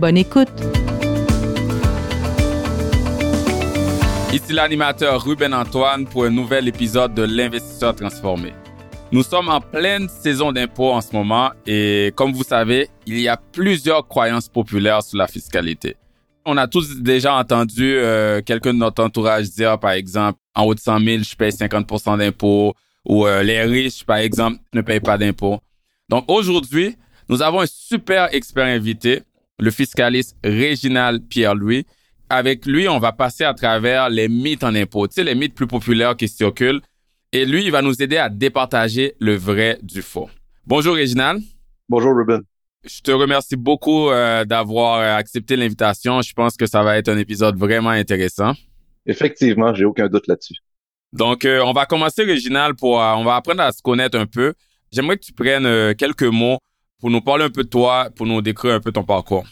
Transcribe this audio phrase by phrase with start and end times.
[0.00, 0.48] Bonne écoute!
[4.32, 8.54] Ici l'animateur Ruben Antoine pour un nouvel épisode de l'Investisseur transformé.
[9.12, 13.28] Nous sommes en pleine saison d'impôts en ce moment et comme vous savez, il y
[13.28, 15.96] a plusieurs croyances populaires sur la fiscalité.
[16.46, 20.74] On a tous déjà entendu euh, quelqu'un de notre entourage dire, par exemple, en haut
[20.74, 22.72] de 100 000, je paye 50 d'impôts
[23.04, 25.60] ou euh, les riches, par exemple, ne payent pas d'impôts.
[26.08, 26.96] Donc aujourd'hui,
[27.28, 29.24] nous avons un super expert invité,
[29.60, 31.86] le fiscaliste Réginal Pierre-Louis.
[32.28, 35.54] Avec lui, on va passer à travers les mythes en impôts, tu sais, les mythes
[35.54, 36.80] plus populaires qui circulent.
[37.32, 40.28] Et lui, il va nous aider à départager le vrai du faux.
[40.66, 41.40] Bonjour Réginal.
[41.88, 42.42] Bonjour Ruben.
[42.84, 46.22] Je te remercie beaucoup euh, d'avoir euh, accepté l'invitation.
[46.22, 48.54] Je pense que ça va être un épisode vraiment intéressant.
[49.06, 50.54] Effectivement, j'ai aucun doute là-dessus.
[51.12, 54.54] Donc, euh, on va commencer, Réginal, pour on va apprendre à se connaître un peu.
[54.92, 56.58] J'aimerais que tu prennes quelques mots
[57.00, 59.44] pour nous parler un peu de toi, pour nous décrire un peu ton parcours.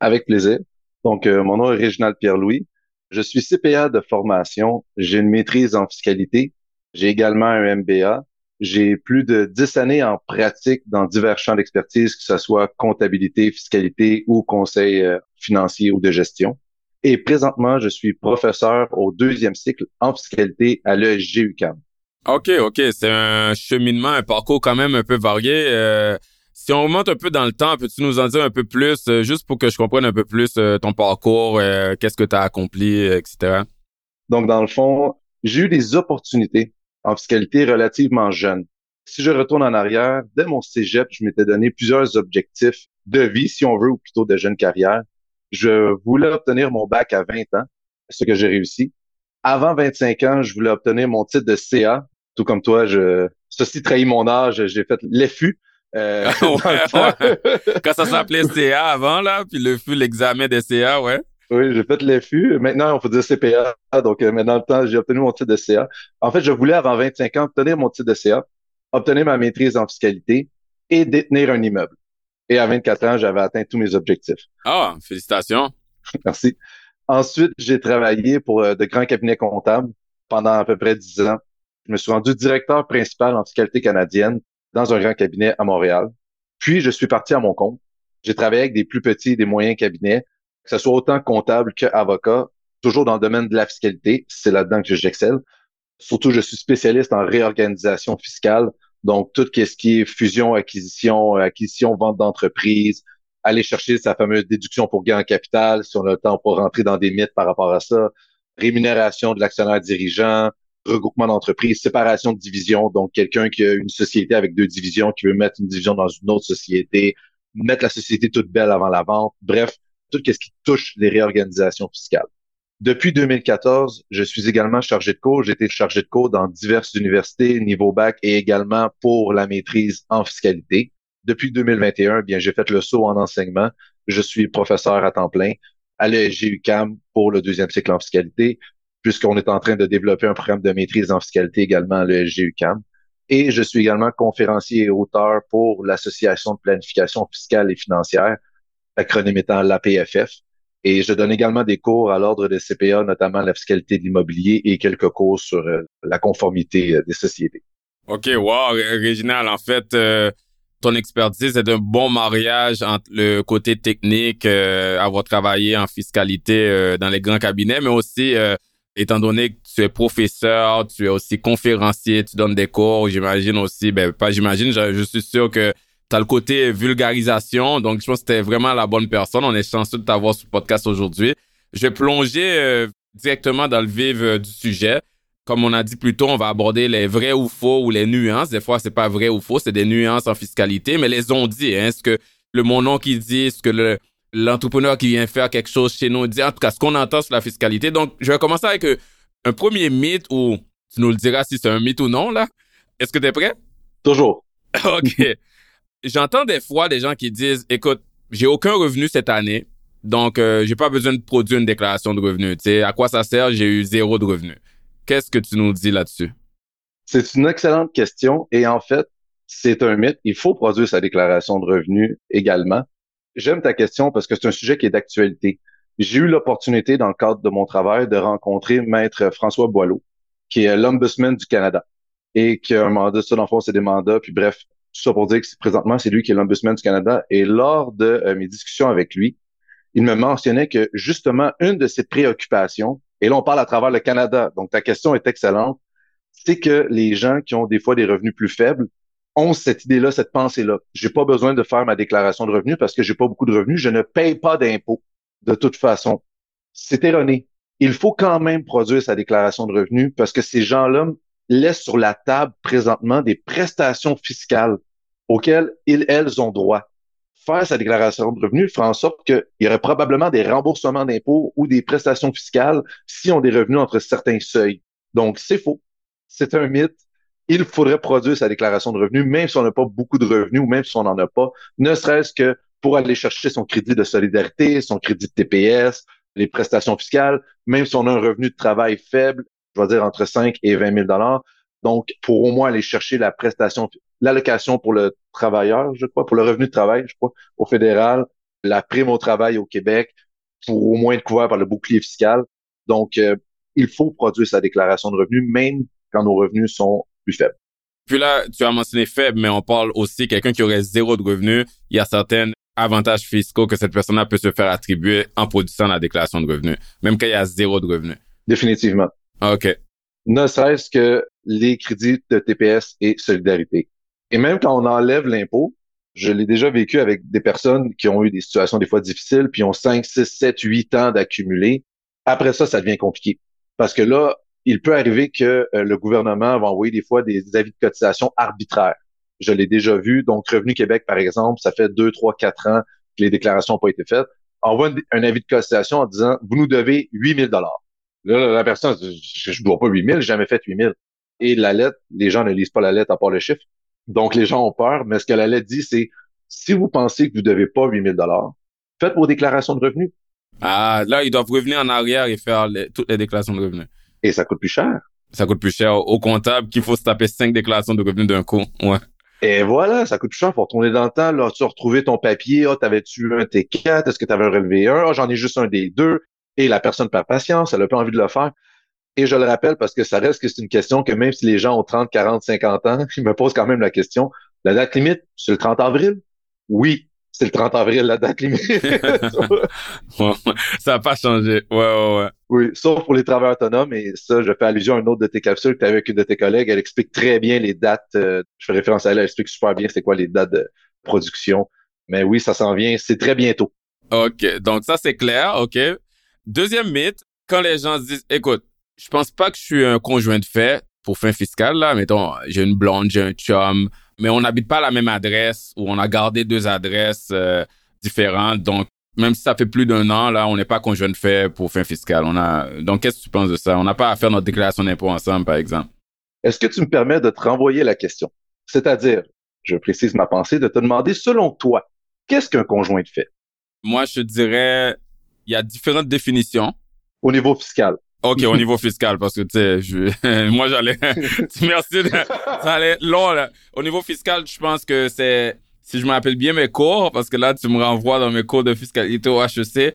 [0.00, 0.58] Avec plaisir.
[1.04, 2.66] Donc, mon nom est Réginal Pierre-Louis.
[3.10, 4.84] Je suis CPA de formation.
[4.96, 6.52] J'ai une maîtrise en fiscalité.
[6.94, 8.24] J'ai également un MBA.
[8.60, 13.50] J'ai plus de dix années en pratique dans divers champs d'expertise, que ce soit comptabilité,
[13.50, 16.58] fiscalité ou conseil euh, financier ou de gestion.
[17.02, 21.54] Et présentement, je suis professeur au deuxième cycle en fiscalité à l'ESG
[22.28, 22.82] OK, OK.
[22.92, 25.64] C'est un cheminement, un parcours quand même un peu varié.
[25.68, 26.18] Euh,
[26.62, 29.08] si on remonte un peu dans le temps, peux-tu nous en dire un peu plus,
[29.08, 31.58] euh, juste pour que je comprenne un peu plus ton parcours,
[31.98, 33.62] qu'est-ce que tu as accompli, etc.
[34.28, 38.66] Donc, dans le fond, j'ai eu des opportunités en fiscalité relativement jeune.
[39.06, 43.48] Si je retourne en arrière, dès mon cégep, je m'étais donné plusieurs objectifs de vie,
[43.48, 45.02] si on veut, ou plutôt de jeune carrière.
[45.50, 47.64] Je voulais obtenir mon bac à 20 ans,
[48.10, 48.92] ce que j'ai réussi.
[49.42, 52.06] Avant 25 ans, je voulais obtenir mon titre de CA.
[52.36, 55.58] Tout comme toi, je, ceci trahit mon âge, j'ai fait l'EFU.
[55.96, 56.30] Euh,
[57.84, 61.20] Quand ça s'appelait CA avant, là, puis le fut l'examen des CA, ouais.
[61.50, 62.58] Oui, j'ai fait l'FU.
[62.60, 63.74] Maintenant, on peut dire CPA.
[64.02, 65.88] Donc, euh, maintenant, le temps, j'ai obtenu mon titre de CA.
[66.20, 68.46] En fait, je voulais, avant 25 ans, obtenir mon titre de CA,
[68.92, 70.48] obtenir ma maîtrise en fiscalité
[70.90, 71.94] et détenir un immeuble.
[72.48, 74.44] Et à 24 ans, j'avais atteint tous mes objectifs.
[74.64, 75.70] Ah, félicitations.
[76.24, 76.56] Merci.
[77.08, 79.92] Ensuite, j'ai travaillé pour euh, de grands cabinets comptables
[80.28, 81.38] pendant à peu près 10 ans.
[81.86, 84.40] Je me suis rendu directeur principal en fiscalité canadienne
[84.72, 86.08] dans un grand cabinet à Montréal.
[86.58, 87.80] Puis, je suis parti à mon compte.
[88.22, 90.24] J'ai travaillé avec des plus petits et des moyens cabinets
[90.64, 92.46] que ce soit autant comptable qu'avocat,
[92.82, 94.26] toujours dans le domaine de la fiscalité.
[94.28, 95.38] C'est là-dedans que j'excelle.
[95.98, 98.70] Surtout, je suis spécialiste en réorganisation fiscale.
[99.04, 103.02] Donc, tout ce qui est fusion, acquisition, acquisition, vente d'entreprise,
[103.42, 106.56] aller chercher sa fameuse déduction pour gain en capital, si on a le temps pour
[106.56, 108.10] rentrer dans des mythes par rapport à ça,
[108.58, 110.50] rémunération de l'actionnaire dirigeant,
[110.86, 115.26] regroupement d'entreprise, séparation de division, donc quelqu'un qui a une société avec deux divisions, qui
[115.26, 117.14] veut mettre une division dans une autre société,
[117.54, 119.34] mettre la société toute belle avant la vente.
[119.42, 119.76] Bref,
[120.10, 122.26] tout ce qui touche les réorganisations fiscales.
[122.80, 125.42] Depuis 2014, je suis également chargé de cours.
[125.42, 130.06] J'ai été chargé de cours dans diverses universités, niveau bac et également pour la maîtrise
[130.08, 130.92] en fiscalité.
[131.24, 133.70] Depuis 2021, bien, j'ai fait le saut en enseignement.
[134.06, 135.52] Je suis professeur à temps plein
[135.98, 136.62] à l'ESG
[137.12, 138.58] pour le deuxième cycle en fiscalité,
[139.02, 142.52] puisqu'on est en train de développer un programme de maîtrise en fiscalité également à l'ESG
[143.28, 148.36] Et je suis également conférencier et auteur pour l'Association de planification fiscale et financière,
[148.96, 150.30] acronyme étant l'APFF.
[150.82, 154.62] Et je donne également des cours à l'ordre des CPA, notamment la fiscalité de l'immobilier
[154.64, 157.62] et quelques cours sur euh, la conformité euh, des sociétés.
[158.06, 160.30] OK, wow, Réginal, en fait, euh,
[160.80, 167.10] ton expertise est un bon mariage entre le côté technique, avoir travaillé en fiscalité dans
[167.10, 168.34] les grands cabinets, mais aussi,
[169.02, 173.58] étant donné que tu es professeur, tu es aussi conférencier, tu donnes des cours, j'imagine
[173.58, 175.72] aussi, ben pas j'imagine, je suis sûr que
[176.10, 179.44] T'as le côté vulgarisation, donc je pense que c'était vraiment la bonne personne.
[179.44, 181.34] On est chanceux de t'avoir sur le podcast aujourd'hui.
[181.72, 185.02] Je vais plonger euh, directement dans le vif euh, du sujet.
[185.44, 188.06] Comme on a dit plus tôt, on va aborder les vrais ou faux ou les
[188.06, 188.50] nuances.
[188.50, 191.46] Des fois, c'est pas vrai ou faux, c'est des nuances en fiscalité, mais les on
[191.46, 191.76] dit.
[191.76, 192.18] Hein, ce que
[192.52, 193.96] le mon nom qui dit, ce que le
[194.32, 197.22] l'entrepreneur qui vient faire quelque chose chez nous dit, en tout cas, ce qu'on entend
[197.22, 197.90] sur la fiscalité.
[197.90, 198.96] Donc, je vais commencer avec euh,
[199.44, 200.56] un premier mythe où
[200.92, 202.46] tu nous le diras si c'est un mythe ou non, là.
[202.98, 203.54] Est-ce que tu es prêt?
[204.02, 204.44] Toujours.
[204.84, 205.36] OK
[206.04, 209.66] j'entends des fois des gens qui disent, écoute, j'ai aucun revenu cette année,
[210.02, 212.56] Donc, euh, j'ai pas besoin de produire une déclaration de revenus.
[212.56, 213.52] Tu sais, à quoi ça sert?
[213.52, 214.56] J'ai eu zéro de revenus.
[215.04, 216.32] Qu'est-ce que tu nous dis là-dessus?
[217.04, 218.48] C'est une excellente question.
[218.50, 219.06] Et en fait,
[219.46, 220.18] c'est un mythe.
[220.24, 222.84] Il faut produire sa déclaration de revenus également.
[223.36, 225.60] J'aime ta question parce que c'est un sujet qui est d'actualité.
[225.98, 230.02] J'ai eu l'opportunité, dans le cadre de mon travail, de rencontrer Maître François Boileau,
[230.48, 231.84] qui est l'ombudsman du Canada
[232.34, 234.58] et qui a un mandat, ça dans le fond, c'est des mandats, puis bref,
[234.92, 237.24] tout ça pour dire que présentement, c'est lui qui est l'ombudsman du Canada.
[237.30, 239.36] Et lors de euh, mes discussions avec lui,
[239.94, 243.90] il me mentionnait que justement, une de ses préoccupations, et là, on parle à travers
[243.90, 245.80] le Canada, donc ta question est excellente,
[246.32, 248.86] c'est que les gens qui ont des fois des revenus plus faibles
[249.36, 250.78] ont cette idée-là, cette pensée-là.
[250.94, 253.56] J'ai pas besoin de faire ma déclaration de revenus parce que j'ai pas beaucoup de
[253.56, 255.02] revenus, je ne paye pas d'impôts
[255.42, 256.22] de toute façon.
[256.72, 257.48] C'est erroné.
[257.78, 261.06] Il faut quand même produire sa déclaration de revenus parce que ces gens-là
[261.48, 264.76] laissent sur la table présentement des prestations fiscales
[265.28, 266.90] auxquelles ils, elles ont droit.
[267.46, 271.52] Faire sa déclaration de revenus fera en sorte qu'il y aurait probablement des remboursements d'impôts
[271.56, 274.82] ou des prestations fiscales si on des revenus entre certains seuils.
[275.14, 275.80] Donc, c'est faux.
[276.28, 276.96] C'est un mythe.
[277.52, 280.60] Il faudrait produire sa déclaration de revenus, même si on n'a pas beaucoup de revenus
[280.60, 283.96] ou même si on n'en a pas, ne serait-ce que pour aller chercher son crédit
[283.96, 286.04] de solidarité, son crédit de TPS,
[286.36, 289.44] les prestations fiscales, même si on a un revenu de travail faible,
[289.74, 291.42] je vais dire entre 5 et 20 000 dollars.
[291.82, 296.36] Donc, pour au moins aller chercher la prestation, l'allocation pour le travailleur, je crois, pour
[296.36, 298.26] le revenu de travail, je crois, au fédéral,
[298.62, 300.14] la prime au travail au Québec,
[300.68, 302.44] pour au moins être couvert par le bouclier fiscal.
[302.86, 303.34] Donc, euh,
[303.74, 307.54] il faut produire sa déclaration de revenus, même quand nos revenus sont plus faibles.
[308.06, 311.22] Puis là, tu as mentionné faible, mais on parle aussi quelqu'un qui aurait zéro de
[311.22, 311.64] revenus.
[311.90, 315.86] Il y a certains avantages fiscaux que cette personne-là peut se faire attribuer en produisant
[315.86, 318.16] la déclaration de revenus, même quand il y a zéro de revenus.
[318.46, 319.08] Définitivement.
[319.42, 319.68] OK.
[320.26, 323.88] Ne serait-ce que les crédits de TPS et solidarité.
[324.30, 325.74] Et même quand on enlève l'impôt,
[326.14, 329.48] je l'ai déjà vécu avec des personnes qui ont eu des situations des fois difficiles,
[329.52, 331.84] puis ont 5, 6, 7, 8 ans d'accumuler.
[332.26, 333.38] Après ça, ça devient compliqué.
[333.76, 337.44] Parce que là, il peut arriver que euh, le gouvernement va envoyer des fois des
[337.54, 338.96] avis de cotisation arbitraires.
[339.40, 340.22] Je l'ai déjà vu.
[340.22, 342.82] Donc, Revenu Québec, par exemple, ça fait 2, 3, 4 ans
[343.16, 344.26] que les déclarations n'ont pas été faites.
[344.62, 347.82] Envoie un, avis de cotisation en disant, vous nous devez 8000 dollars.
[348.24, 350.92] Là, la personne, je ne dois pas 8000, j'ai jamais fait 8000.
[351.40, 353.62] Et la lettre, les gens ne lisent pas la lettre à part le chiffre.
[354.08, 356.10] Donc, les gens ont peur, mais ce que la lettre dit, c'est
[356.48, 358.52] si vous pensez que vous devez pas 8000 dollars,
[359.00, 360.10] faites vos déclarations de revenus.
[360.60, 363.86] Ah, là, ils doivent revenir en arrière et faire toutes les déclarations de revenus.
[364.22, 365.00] Et ça coûte plus cher.
[365.32, 368.42] Ça coûte plus cher au comptable qu'il faut se taper cinq déclarations de revenus d'un
[368.42, 368.64] coup.
[368.82, 368.98] Ouais.
[369.42, 370.54] Et voilà, ça coûte plus cher.
[370.54, 371.32] Faut retourner dans le temps.
[371.32, 372.66] Là, tu as retrouvé ton papier.
[372.66, 374.08] Ah, t'avais-tu un T4?
[374.08, 375.04] Est-ce que tu avais un relevé 1?
[375.08, 376.20] Ah, j'en ai juste un des deux.
[376.56, 377.72] Et la personne perd patience.
[377.72, 378.52] Elle a pas envie de le faire.
[379.16, 381.46] Et je le rappelle parce que ça reste que c'est une question que même si
[381.46, 384.30] les gens ont 30, 40, 50 ans, ils me posent quand même la question.
[384.64, 386.20] La date limite, c'est le 30 avril?
[386.68, 387.09] Oui,
[387.40, 388.60] c'est le 30 avril, la date limite.
[390.78, 391.62] ça n'a pas changé.
[391.70, 392.28] Ouais, ouais, ouais.
[392.50, 393.94] Oui, sauf pour les travailleurs autonomes.
[393.94, 396.16] Et ça, je fais allusion à une autre de tes capsules que tu avec une
[396.16, 396.68] de tes collègues.
[396.68, 398.10] Elle explique très bien les dates.
[398.14, 399.18] Euh, je fais référence à elle.
[399.20, 400.68] Elle explique super bien c'est quoi les dates de
[401.02, 401.66] production.
[402.08, 402.96] Mais oui, ça s'en vient.
[402.98, 403.72] C'est très bientôt.
[404.12, 404.58] OK.
[404.58, 405.54] Donc, ça, c'est clair.
[405.56, 405.78] OK.
[406.44, 408.64] Deuxième mythe, quand les gens se disent, écoute,
[408.98, 411.94] je pense pas que je suis un conjoint de fait pour fin fiscal, là.
[411.94, 413.88] Mettons, j'ai une blonde, j'ai un chum,
[414.20, 417.64] mais on n'habite pas à la même adresse ou on a gardé deux adresses euh,
[418.02, 418.62] différentes.
[418.62, 418.86] Donc,
[419.16, 421.72] même si ça fait plus d'un an, là, on n'est pas conjoint de fait pour
[421.72, 422.24] fin fiscal.
[422.24, 423.78] On a, donc, qu'est-ce que tu penses de ça?
[423.78, 425.88] On n'a pas à faire notre déclaration d'impôt ensemble, par exemple.
[426.42, 428.30] Est-ce que tu me permets de te renvoyer la question?
[428.66, 429.22] C'est-à-dire,
[429.62, 431.90] je précise ma pensée, de te demander, selon toi,
[432.26, 433.28] qu'est-ce qu'un conjoint de fait?
[433.82, 434.96] Moi, je dirais,
[435.46, 436.72] il y a différentes définitions.
[437.22, 437.96] Au niveau fiscal.
[438.22, 440.98] OK, au niveau fiscal, parce que, tu sais, je, moi, j'allais,
[441.62, 443.50] merci, de, ça allait long, là.
[443.72, 447.30] Au niveau fiscal, je pense que c'est, si je me rappelle bien mes cours, parce
[447.30, 449.94] que là, tu me renvoies dans mes cours de fiscalité au HEC,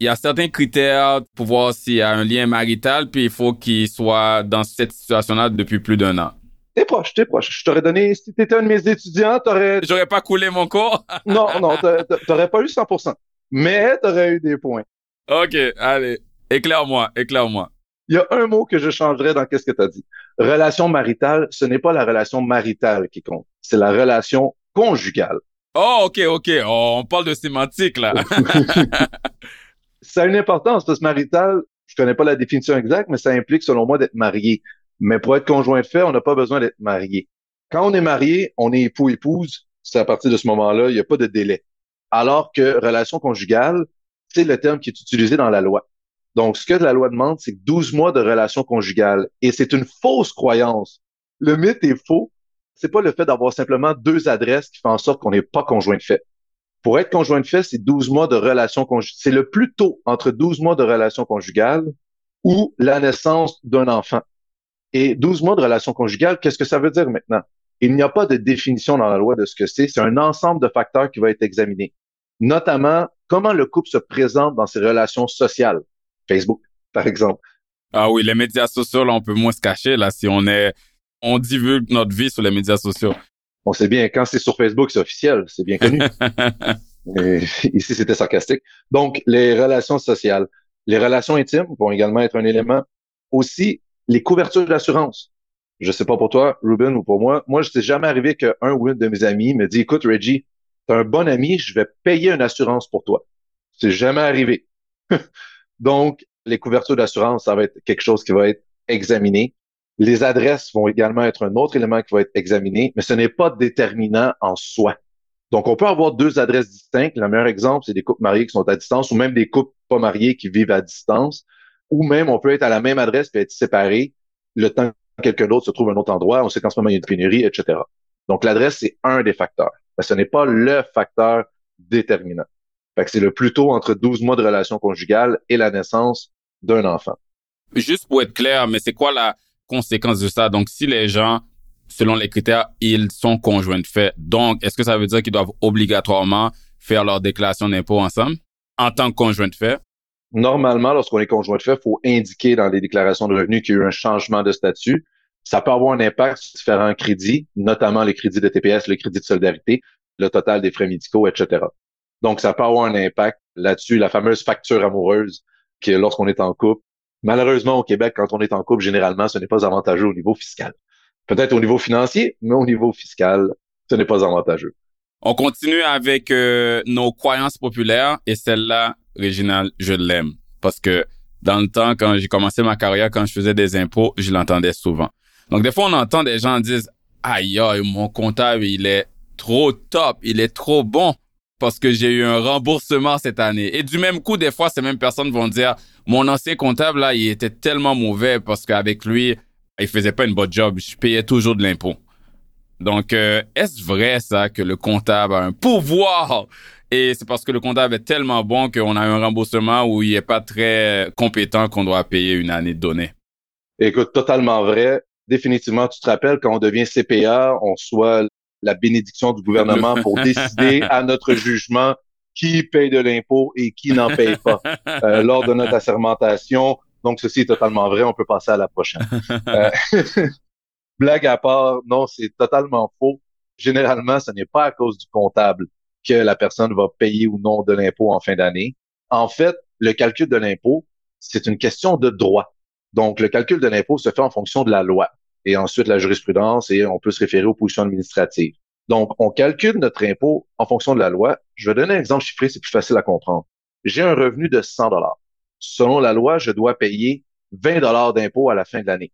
[0.00, 3.30] il y a certains critères pour voir s'il y a un lien marital, puis il
[3.30, 6.32] faut qu'il soit dans cette situation-là depuis plus d'un an.
[6.74, 7.50] T'es proche, t'es proche.
[7.50, 9.80] Je t'aurais donné, si t'étais un de mes étudiants, t'aurais...
[9.82, 11.04] J'aurais pas coulé mon cours?
[11.26, 11.76] non, non,
[12.26, 13.14] t'aurais pas eu 100%.
[13.50, 14.82] Mais t'aurais eu des points.
[15.30, 16.18] OK, allez.
[16.52, 17.72] Éclaire-moi, éclaire-moi.
[18.08, 20.04] Il y a un mot que je changerais dans qu'est-ce que tu as dit.
[20.36, 25.38] Relation maritale, ce n'est pas la relation maritale qui compte, c'est la relation conjugale.
[25.74, 26.50] Oh, OK, OK.
[26.66, 28.12] Oh, on parle de sémantique, là.
[30.02, 33.30] ça a une importance, parce que marital, je connais pas la définition exacte, mais ça
[33.30, 34.62] implique, selon moi, d'être marié.
[35.00, 37.28] Mais pour être conjoint de fait, on n'a pas besoin d'être marié.
[37.70, 39.68] Quand on est marié, on est époux-épouse.
[39.82, 41.64] C'est à partir de ce moment-là, il n'y a pas de délai.
[42.10, 43.86] Alors que relation conjugale,
[44.28, 45.88] c'est le terme qui est utilisé dans la loi.
[46.34, 49.28] Donc, ce que la loi demande, c'est 12 mois de relation conjugale.
[49.42, 51.02] Et c'est une fausse croyance.
[51.38, 52.30] Le mythe est faux.
[52.74, 55.62] C'est pas le fait d'avoir simplement deux adresses qui fait en sorte qu'on n'est pas
[55.62, 56.22] conjoint de fait.
[56.82, 59.16] Pour être conjoint de fait, c'est 12 mois de relation conjugale.
[59.18, 61.84] C'est le plus tôt entre 12 mois de relation conjugale
[62.44, 64.20] ou la naissance d'un enfant.
[64.92, 67.42] Et 12 mois de relation conjugale, qu'est-ce que ça veut dire maintenant?
[67.80, 69.88] Il n'y a pas de définition dans la loi de ce que c'est.
[69.88, 71.92] C'est un ensemble de facteurs qui va être examiné.
[72.40, 75.80] Notamment, comment le couple se présente dans ses relations sociales.
[76.28, 76.60] Facebook,
[76.92, 77.40] par exemple.
[77.92, 80.72] Ah oui, les médias sociaux, là, on peut moins se cacher, là, si on est,
[81.20, 83.14] on divulgue notre vie sur les médias sociaux.
[83.64, 85.98] On sait bien, quand c'est sur Facebook, c'est officiel, c'est bien connu.
[87.72, 88.62] ici, c'était sarcastique.
[88.90, 90.46] Donc, les relations sociales.
[90.86, 92.82] Les relations intimes vont également être un élément.
[93.30, 95.32] Aussi, les couvertures d'assurance.
[95.80, 97.44] Je sais pas pour toi, Ruben, ou pour moi.
[97.48, 100.46] Moi, je t'ai jamais arrivé qu'un ou une de mes amis me dit, écoute, Reggie,
[100.86, 103.24] t'es un bon ami, je vais payer une assurance pour toi.
[103.72, 104.66] C'est jamais arrivé.
[105.82, 109.52] Donc, les couvertures d'assurance, ça va être quelque chose qui va être examiné.
[109.98, 113.28] Les adresses vont également être un autre élément qui va être examiné, mais ce n'est
[113.28, 114.96] pas déterminant en soi.
[115.50, 117.16] Donc, on peut avoir deux adresses distinctes.
[117.16, 119.74] Le meilleur exemple, c'est des couples mariés qui sont à distance ou même des couples
[119.88, 121.44] pas mariés qui vivent à distance.
[121.90, 124.14] Ou même, on peut être à la même adresse et être séparés
[124.54, 126.44] le temps que quelqu'un d'autre se trouve à un autre endroit.
[126.44, 127.80] On sait qu'en ce moment, il y a une pénurie, etc.
[128.28, 129.72] Donc, l'adresse, c'est un des facteurs.
[129.98, 131.44] Mais ce n'est pas le facteur
[131.78, 132.44] déterminant.
[132.94, 136.32] Fait que c'est le plus tôt entre 12 mois de relation conjugale et la naissance
[136.62, 137.16] d'un enfant.
[137.74, 140.48] Juste pour être clair, mais c'est quoi la conséquence de ça?
[140.50, 141.40] Donc, si les gens,
[141.88, 145.32] selon les critères, ils sont conjoints de fait, donc, est-ce que ça veut dire qu'ils
[145.32, 148.36] doivent obligatoirement faire leur déclaration d'impôt ensemble
[148.76, 149.80] en tant que conjoint de fait?
[150.32, 153.74] Normalement, lorsqu'on est conjoint de fait, il faut indiquer dans les déclarations de revenus qu'il
[153.74, 155.04] y a eu un changement de statut.
[155.44, 159.18] Ça peut avoir un impact sur différents crédits, notamment les crédits de TPS, le crédit
[159.18, 159.80] de solidarité,
[160.18, 161.64] le total des frais médicaux, etc.
[162.22, 165.44] Donc, ça peut avoir un impact là-dessus, la fameuse facture amoureuse
[165.80, 166.82] que lorsqu'on est en couple.
[167.22, 170.34] Malheureusement, au Québec, quand on est en couple, généralement, ce n'est pas avantageux au niveau
[170.34, 170.72] fiscal.
[171.26, 173.48] Peut-être au niveau financier, mais au niveau fiscal,
[173.90, 174.74] ce n'est pas avantageux.
[175.20, 181.04] On continue avec euh, nos croyances populaires et celle-là, Réginal, je l'aime parce que
[181.42, 184.72] dans le temps, quand j'ai commencé ma carrière, quand je faisais des impôts, je l'entendais
[184.72, 185.10] souvent.
[185.50, 186.80] Donc, des fois, on entend des gens dire,
[187.22, 191.14] aïe, aïe, mon comptable, il est trop top, il est trop bon
[191.62, 193.76] parce que j'ai eu un remboursement cette année.
[193.76, 195.76] Et du même coup, des fois, ces mêmes personnes vont dire,
[196.08, 199.36] mon ancien comptable, là, il était tellement mauvais parce qu'avec lui,
[199.78, 200.80] il faisait pas une bonne job.
[200.80, 201.94] Je payais toujours de l'impôt.
[202.80, 206.46] Donc, euh, est-ce vrai ça que le comptable a un pouvoir?
[206.90, 210.14] Et c'est parce que le comptable est tellement bon qu'on a un remboursement où il
[210.14, 213.12] est pas très compétent qu'on doit payer une année de données?
[213.78, 215.00] Écoute, totalement vrai.
[215.28, 218.26] Définitivement, tu te rappelles, quand on devient CPA, on soit
[218.62, 221.94] la bénédiction du gouvernement pour décider à notre jugement
[222.34, 226.78] qui paye de l'impôt et qui n'en paye pas euh, lors de notre assermentation.
[227.04, 228.02] Donc, ceci est totalement vrai.
[228.02, 229.06] On peut passer à la prochaine.
[229.48, 229.70] Euh,
[230.98, 233.20] blague à part, non, c'est totalement faux.
[233.58, 235.66] Généralement, ce n'est pas à cause du comptable
[236.06, 238.76] que la personne va payer ou non de l'impôt en fin d'année.
[239.10, 240.86] En fait, le calcul de l'impôt,
[241.20, 242.54] c'est une question de droit.
[242.92, 245.10] Donc, le calcul de l'impôt se fait en fonction de la loi
[245.44, 248.54] et ensuite la jurisprudence et on peut se référer aux positions administratives.
[248.88, 251.38] Donc, on calcule notre impôt en fonction de la loi.
[251.54, 253.46] Je vais donner un exemple chiffré, c'est plus facile à comprendre.
[253.84, 255.18] J'ai un revenu de 100 dollars.
[255.58, 259.12] Selon la loi, je dois payer 20 dollars d'impôt à la fin de l'année.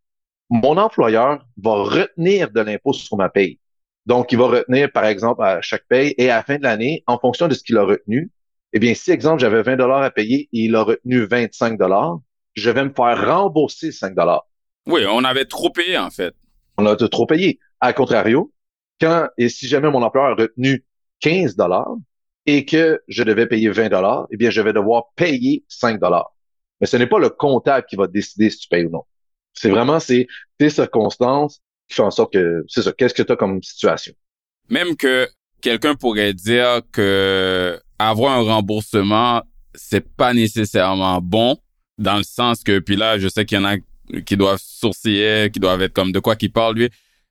[0.51, 3.61] Mon employeur va retenir de l'impôt sur ma paye.
[4.07, 7.05] Donc, il va retenir, par exemple, à chaque paye et à la fin de l'année,
[7.07, 8.31] en fonction de ce qu'il a retenu,
[8.73, 12.19] eh bien, si, exemple, j'avais 20 dollars à payer et il a retenu 25 dollars,
[12.55, 14.47] je vais me faire rembourser 5 dollars.
[14.88, 16.35] Oui, on avait trop payé, en fait.
[16.78, 17.59] On a trop payé.
[17.80, 18.52] À contrario,
[19.00, 20.85] quand, et si jamais mon employeur a retenu
[21.21, 21.95] 15 dollars
[22.47, 26.33] et que je devais payer 20 dollars, eh bien, je vais devoir payer 5 dollars.
[26.80, 29.02] Mais ce n'est pas le comptable qui va décider si tu payes ou non.
[29.52, 30.26] C'est vraiment, c'est
[30.57, 34.14] tes circonstances qui font en sorte que, c'est ça, qu'est-ce que tu as comme situation?
[34.71, 35.28] Même que
[35.61, 39.42] quelqu'un pourrait dire que avoir un remboursement,
[39.75, 41.59] c'est pas nécessairement bon,
[41.99, 43.76] dans le sens que, puis là, je sais qu'il y en a
[44.25, 46.91] qui doivent sourciller, qui doivent être comme de quoi qu'il parle, lui.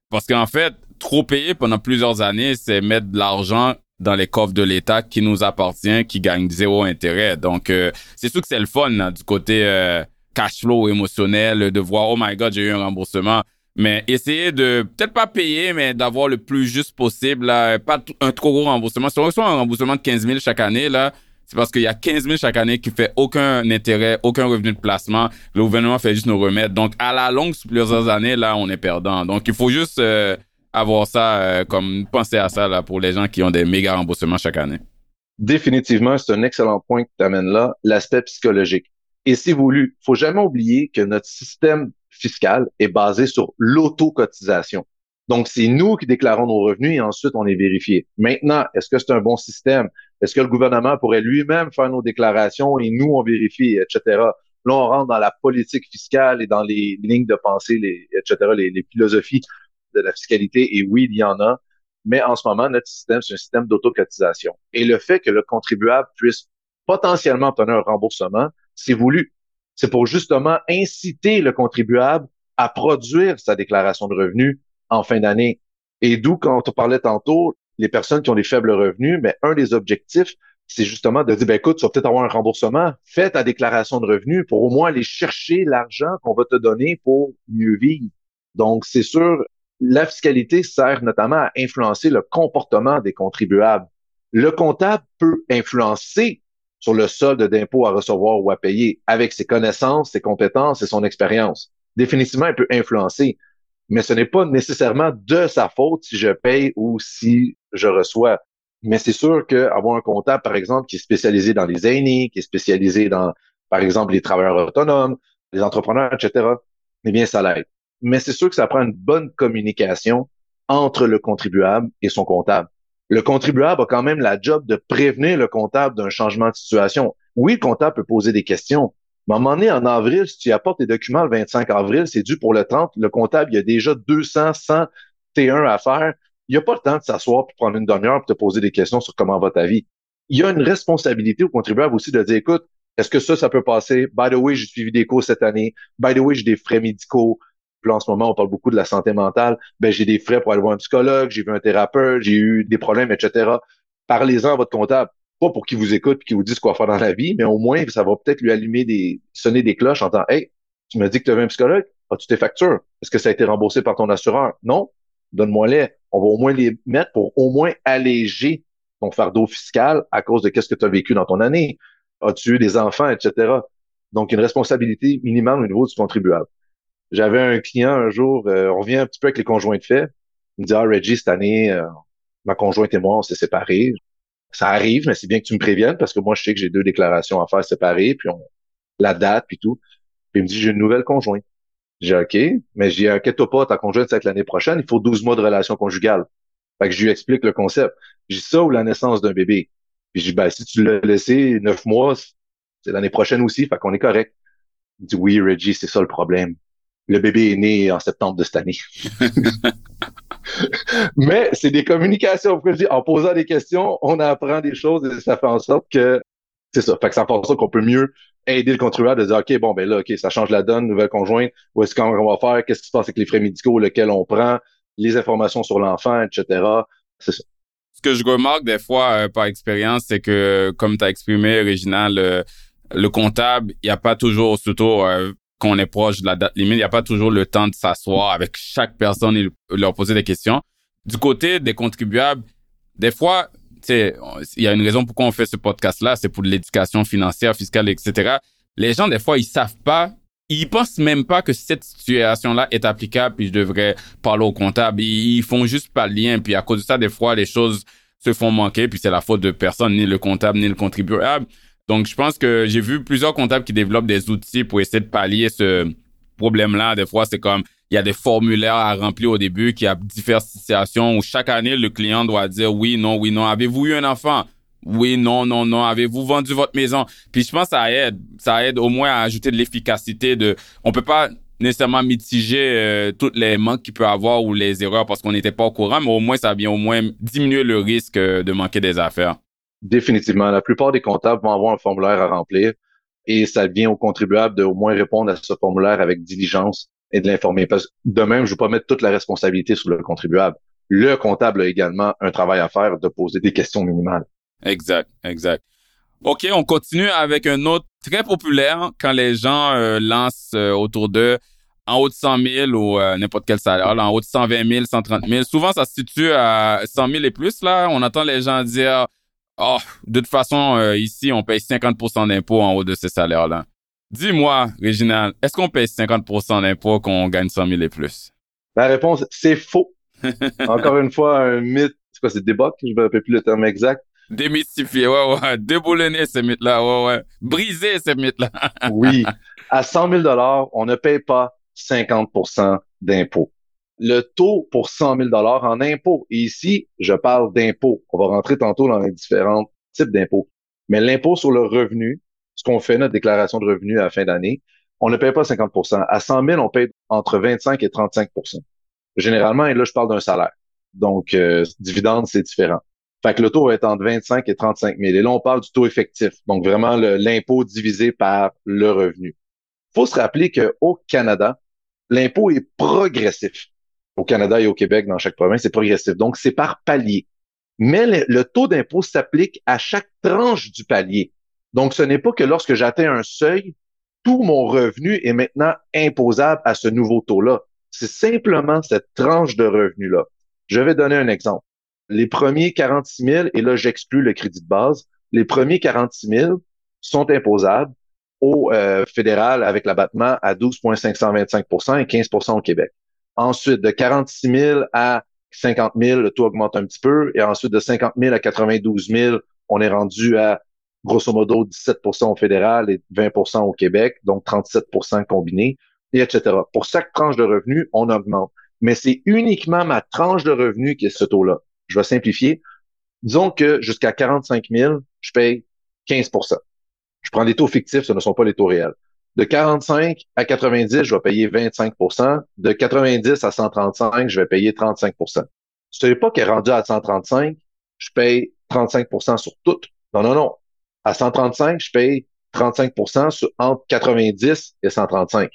[0.10, 4.54] Parce qu'en fait, trop payer pendant plusieurs années, c'est mettre de l'argent dans les coffres
[4.54, 7.36] de l'État qui nous appartient, qui gagne zéro intérêt.
[7.36, 10.04] Donc, euh, c'est sûr que c'est le fun du côté euh,
[10.36, 13.42] cash flow émotionnel, de voir, oh my God, j'ai eu un remboursement.
[13.76, 18.32] Mais essayer de, peut-être pas payer, mais d'avoir le plus juste possible, là, pas un
[18.32, 19.10] trop gros remboursement.
[19.10, 21.14] Si on reçoit un remboursement de 15 000 chaque année, là,
[21.48, 24.74] c'est parce qu'il y a 15 000 chaque année qui fait aucun intérêt, aucun revenu
[24.74, 25.30] de placement.
[25.56, 26.74] Le gouvernement fait juste nous remettre.
[26.74, 29.26] Donc, à la longue, sur plusieurs années, là, on est perdant.
[29.26, 30.36] Donc, il faut juste euh,
[30.74, 33.96] avoir ça, euh, comme penser à ça là, pour les gens qui ont des méga
[33.96, 34.80] remboursements chaque année.
[35.40, 38.92] Définitivement, c'est un excellent point que tu amènes là, l'aspect psychologique.
[39.26, 39.96] Et c'est voulu.
[40.06, 44.86] faut jamais oublier que notre système fiscal est basé sur l'auto-cotisation.
[45.28, 48.08] Donc, c'est nous qui déclarons nos revenus et ensuite on est vérifié.
[48.18, 49.90] Maintenant, est-ce que c'est un bon système?
[50.22, 54.02] Est-ce que le gouvernement pourrait lui-même faire nos déclarations et nous, on vérifie, etc.
[54.66, 58.52] Là, on rentre dans la politique fiscale et dans les lignes de pensée, les, etc.,
[58.56, 59.42] les, les philosophies
[59.96, 60.78] de la fiscalité.
[60.78, 61.60] Et oui, il y en a.
[62.06, 64.58] Mais en ce moment, notre système, c'est un système d'autocotisation.
[64.72, 66.48] Et le fait que le contribuable puisse
[66.86, 69.34] potentiellement obtenir un remboursement, c'est voulu.
[69.76, 74.58] C'est pour justement inciter le contribuable à produire sa déclaration de revenus
[74.90, 75.60] en fin d'année.
[76.02, 79.54] Et d'où, quand on parlait tantôt, les personnes qui ont des faibles revenus, mais un
[79.54, 80.36] des objectifs,
[80.68, 84.00] c'est justement de dire, ben écoute, tu vas peut-être avoir un remboursement, fais ta déclaration
[84.00, 88.10] de revenus pour au moins aller chercher l'argent qu'on va te donner pour mieux vivre.
[88.56, 89.44] Donc, c'est sûr,
[89.80, 93.88] la fiscalité sert notamment à influencer le comportement des contribuables.
[94.32, 96.42] Le comptable peut influencer
[96.80, 100.88] sur le solde d'impôt à recevoir ou à payer avec ses connaissances, ses compétences et
[100.88, 101.72] son expérience.
[101.96, 103.38] Définitivement, il peut influencer,
[103.90, 108.40] mais ce n'est pas nécessairement de sa faute si je paye ou si je reçois.
[108.84, 112.40] Mais c'est sûr qu'avoir un comptable, par exemple, qui est spécialisé dans les aînés, qui
[112.40, 113.34] est spécialisé dans,
[113.70, 115.18] par exemple, les travailleurs autonomes,
[115.54, 116.46] les entrepreneurs, etc.,
[117.06, 117.66] eh bien, ça l'aide.
[118.02, 120.30] Mais c'est sûr que ça prend une bonne communication
[120.68, 122.70] entre le contribuable et son comptable
[123.10, 127.16] le contribuable a quand même la job de prévenir le comptable d'un changement de situation.
[127.36, 128.94] Oui, le comptable peut poser des questions,
[129.28, 132.08] mais à un moment donné, en avril, si tu apportes tes documents le 25 avril,
[132.08, 132.92] c'est dû pour le 30.
[132.96, 134.86] Le comptable, il y a déjà 200, 100
[135.36, 136.14] T1 à faire.
[136.48, 138.62] Il n'y a pas le temps de s'asseoir pour prendre une demi-heure pour te poser
[138.62, 139.86] des questions sur comment va ta vie.
[140.30, 142.66] Il y a une responsabilité au contribuable aussi de dire, écoute,
[142.98, 144.08] est-ce que ça, ça peut passer?
[144.14, 145.76] By the way, j'ai suivi des cours cette année.
[146.00, 147.40] By the way, j'ai des frais médicaux
[147.92, 149.58] en ce moment, on parle beaucoup de la santé mentale.
[149.80, 152.64] Ben, j'ai des frais pour aller voir un psychologue, j'ai vu un thérapeute, j'ai eu
[152.64, 153.58] des problèmes, etc.
[154.08, 155.10] Parlez-en à votre comptable.
[155.40, 157.44] Pas pour qu'il vous écoute et qu'il vous dise quoi faire dans la vie, mais
[157.44, 160.52] au moins, ça va peut-être lui allumer des, sonner des cloches en disant, hey,
[160.90, 161.86] tu m'as dit que tu avais un psychologue?
[162.10, 162.80] As-tu tes factures?
[163.02, 164.54] Est-ce que ça a été remboursé par ton assureur?
[164.64, 164.90] Non?
[165.34, 165.90] Donne-moi-les.
[166.12, 168.64] On va au moins les mettre pour au moins alléger
[169.02, 171.78] ton fardeau fiscal à cause de qu'est-ce que tu as vécu dans ton année.
[172.22, 173.60] As-tu eu des enfants, etc.
[174.14, 176.46] Donc, une responsabilité minimale au niveau du contribuable.
[177.12, 179.84] J'avais un client un jour, euh, on revient un petit peu avec les conjoints de
[179.84, 180.08] fait.
[180.58, 181.86] Il me dit, ah, Reggie, cette année, euh,
[182.46, 183.94] ma conjointe et moi, on s'est séparés.
[184.52, 186.60] Ça arrive, mais c'est bien que tu me préviennes parce que moi, je sais que
[186.60, 188.42] j'ai deux déclarations à faire séparées, puis on,
[189.00, 189.80] la date, puis tout.
[190.32, 191.44] Puis il me dit, j'ai une nouvelle conjointe.
[192.02, 192.38] J'ai OK,
[192.76, 195.76] mais j'ai inquiète-toi pas, ta conjointe, c'est l'année prochaine, il faut 12 mois de relation
[195.76, 196.26] conjugale.
[196.82, 197.94] Fait que je lui explique le concept.
[198.30, 199.70] J'ai ça ou la naissance d'un bébé?
[200.14, 203.78] Puis je dis, ben, si tu l'as laissé neuf mois, c'est l'année prochaine aussi, fait
[203.80, 204.34] qu'on est correct.
[205.00, 206.56] Il dit, oui, Reggie, c'est ça le problème
[207.08, 208.78] le bébé est né en septembre de cette année.
[211.18, 212.62] Mais c'est des communications.
[212.90, 216.22] En posant des questions, on apprend des choses et ça fait en sorte que
[216.74, 216.98] c'est ça.
[217.02, 218.14] Fait que ça fait en sorte qu'on peut mieux
[218.46, 221.10] aider le contribuable à dire OK, bon, ben là, OK, ça change la donne, nouvelle
[221.10, 224.10] conjointe, où est-ce qu'on va faire, qu'est-ce qui se passe avec les frais médicaux, lesquels
[224.10, 224.60] on prend,
[224.98, 226.64] les informations sur l'enfant, etc.
[227.20, 227.44] C'est ça.
[227.94, 231.62] Ce que je remarque des fois euh, par expérience, c'est que, comme tu as exprimé,
[231.62, 232.46] Réginal,
[232.94, 236.36] le comptable, il n'y a pas toujours, surtout euh, quand on est proche de la
[236.36, 239.50] date limite, il n'y a pas toujours le temps de s'asseoir avec chaque personne et
[239.70, 240.62] leur poser des questions.
[241.06, 242.44] Du côté des contribuables,
[242.98, 243.50] des fois,
[243.90, 244.14] il
[244.58, 248.38] y a une raison pourquoi on fait ce podcast-là, c'est pour l'éducation financière, fiscale, etc.
[248.76, 250.12] Les gens, des fois, ils savent pas,
[250.50, 255.02] ils pensent même pas que cette situation-là est applicable, puis je devrais parler au comptable.
[255.02, 257.84] Ils, font juste pas le lien, puis à cause de ça, des fois, les choses
[258.20, 261.46] se font manquer, puis c'est la faute de personne, ni le comptable, ni le contribuable.
[261.88, 265.06] Donc, je pense que j'ai vu plusieurs comptables qui développent des outils pour essayer de
[265.06, 265.90] pallier ce
[266.36, 266.96] problème-là.
[266.96, 269.96] Des fois, c'est comme il y a des formulaires à remplir au début, qui a
[269.96, 273.46] différentes situations où chaque année, le client doit dire oui, non, oui, non.
[273.46, 274.46] Avez-vous eu un enfant?
[274.86, 275.84] Oui, non, non, non.
[275.84, 277.06] Avez-vous vendu votre maison?
[277.32, 278.20] Puis je pense que ça aide.
[278.38, 280.56] Ça aide au moins à ajouter de l'efficacité de...
[280.84, 285.06] On peut pas nécessairement mitiger euh, toutes les manques qu'il peut avoir ou les erreurs
[285.06, 287.80] parce qu'on n'était pas au courant, mais au moins ça vient au moins diminuer le
[287.80, 289.38] risque euh, de manquer des affaires.
[289.82, 290.50] Définitivement.
[290.52, 292.74] La plupart des comptables vont avoir un formulaire à remplir
[293.26, 297.22] et ça vient au contribuable de au moins répondre à ce formulaire avec diligence et
[297.22, 297.68] de l'informer.
[297.68, 300.56] Parce que de même, je ne veux pas mettre toute la responsabilité sur le contribuable.
[300.90, 304.24] Le comptable a également un travail à faire de poser des questions minimales.
[304.64, 305.64] Exact, exact.
[306.24, 311.10] OK, on continue avec un autre très populaire quand les gens euh, lancent euh, autour
[311.10, 311.38] d'eux
[311.86, 314.86] en haut de 100 000 ou euh, n'importe quel salaire, en haut de 120 000,
[314.86, 315.44] 130 000.
[315.44, 317.62] Souvent, ça se situe à 100 000 et plus.
[317.62, 319.08] Là, on entend les gens dire
[319.58, 323.66] Oh, de toute façon, euh, ici, on paye 50% d'impôts en haut de ces salaires-là.
[324.12, 328.32] Dis-moi, Réginal, est-ce qu'on paye 50% d'impôts quand on gagne 100 000 et plus?
[328.76, 329.94] La réponse, c'est faux.
[330.68, 331.96] Encore une fois, un mythe.
[332.14, 332.72] C'est quoi, c'est débat?
[332.82, 334.04] Je ne me rappelle plus le terme exact.
[334.30, 335.58] Démystifier, ouais, ouais.
[335.58, 337.24] Déboulonner ces mythes-là, ouais, ouais.
[337.42, 338.52] Briser ces mythes-là.
[338.92, 339.26] oui.
[339.70, 343.52] À 100 000 on ne paye pas 50% d'impôts.
[344.00, 346.28] Le taux pour 100 000 en impôts.
[346.30, 348.04] Et ici, je parle d'impôts.
[348.10, 350.50] On va rentrer tantôt dans les différents types d'impôts.
[350.90, 352.22] Mais l'impôt sur le revenu,
[352.56, 354.62] ce qu'on fait notre déclaration de revenus à la fin d'année,
[355.00, 358.58] on ne paye pas 50% À 100 000, on paye entre 25 et 35%
[359.16, 360.52] Généralement, et là, je parle d'un salaire.
[360.94, 362.80] Donc, euh, dividende, c'est différent.
[363.24, 365.16] Fait que le taux va être entre 25 et 35 000.
[365.16, 366.34] Et là, on parle du taux effectif.
[366.46, 369.36] Donc, vraiment, l'impôt divisé par le revenu.
[369.94, 371.60] faut se rappeler qu'au Canada,
[372.10, 373.68] l'impôt est progressif.
[374.18, 376.16] Au Canada et au Québec, dans chaque province, c'est progressif.
[376.16, 377.28] Donc, c'est par palier.
[377.80, 381.32] Mais le, taux d'impôt s'applique à chaque tranche du palier.
[381.74, 383.76] Donc, ce n'est pas que lorsque j'atteins un seuil,
[384.24, 387.62] tout mon revenu est maintenant imposable à ce nouveau taux-là.
[387.92, 390.26] C'est simplement cette tranche de revenu-là.
[390.68, 391.64] Je vais donner un exemple.
[392.10, 396.62] Les premiers 46 000, et là, j'exclus le crédit de base, les premiers 46 000
[397.02, 397.94] sont imposables
[398.42, 402.92] au euh, fédéral avec l'abattement à 12,525% et 15% au Québec.
[403.38, 407.32] Ensuite, de 46 000 à 50 000, le taux augmente un petit peu.
[407.36, 409.38] Et ensuite, de 50 000 à 92 000,
[409.70, 410.62] on est rendu à
[411.06, 415.78] grosso modo 17% au fédéral et 20% au Québec, donc 37% combiné,
[416.14, 416.56] et etc.
[416.74, 418.52] Pour chaque tranche de revenu, on augmente.
[418.82, 421.60] Mais c'est uniquement ma tranche de revenu qui est ce taux-là.
[421.88, 422.62] Je vais simplifier.
[423.24, 425.66] Disons que jusqu'à 45 000, je paye
[426.08, 426.58] 15%
[427.22, 428.94] Je prends des taux fictifs, ce ne sont pas les taux réels.
[429.38, 434.74] De 45 à 90, je vais payer 25% De 90 à 135, je vais payer
[434.74, 435.14] 35
[435.92, 437.56] Ce n'est pas qu'elle est rendu à 135,
[438.00, 439.80] je paye 35% sur tout.
[440.16, 440.54] Non, non, non.
[441.04, 442.94] À 135, je paye 35
[443.30, 445.52] sur, entre 90 et 135.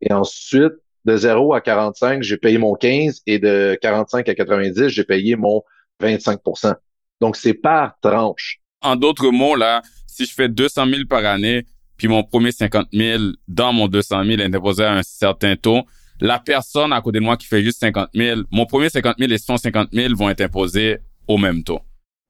[0.00, 0.72] Et ensuite,
[1.04, 5.36] de 0 à 45, j'ai payé mon 15 et de 45 à 90, j'ai payé
[5.36, 5.62] mon
[6.02, 6.74] 25%
[7.20, 8.60] Donc, c'est par tranche.
[8.82, 11.64] En d'autres mots, là, si je fais 200 000 par année,
[12.00, 15.82] puis mon premier 50 000 dans mon 200 000 est imposé à un certain taux,
[16.18, 19.30] la personne à côté de moi qui fait juste 50 000, mon premier 50 000
[19.30, 20.96] et son 50 000 vont être imposés
[21.28, 21.80] au même taux.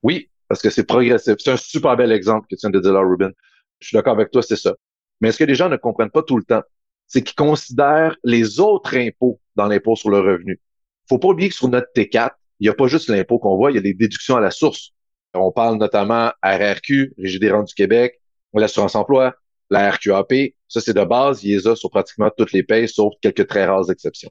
[0.03, 1.37] Oui, parce que c'est progressif.
[1.39, 3.31] C'est un super bel exemple que tu viens de dire là, Ruben.
[3.79, 4.75] Je suis d'accord avec toi, c'est ça.
[5.21, 6.63] Mais ce que les gens ne comprennent pas tout le temps,
[7.07, 10.61] c'est qu'ils considèrent les autres impôts dans l'impôt sur le revenu.
[11.09, 13.71] Faut pas oublier que sur notre T4, il n'y a pas juste l'impôt qu'on voit,
[13.71, 14.91] il y a les déductions à la source.
[15.33, 18.21] On parle notamment RRQ, Régie des rentes du Québec,
[18.53, 19.37] l'assurance emploi,
[19.71, 20.33] la RQAP,
[20.69, 23.65] ça c'est de base, il les a sur pratiquement toutes les payes, sauf quelques très
[23.65, 24.31] rares exceptions.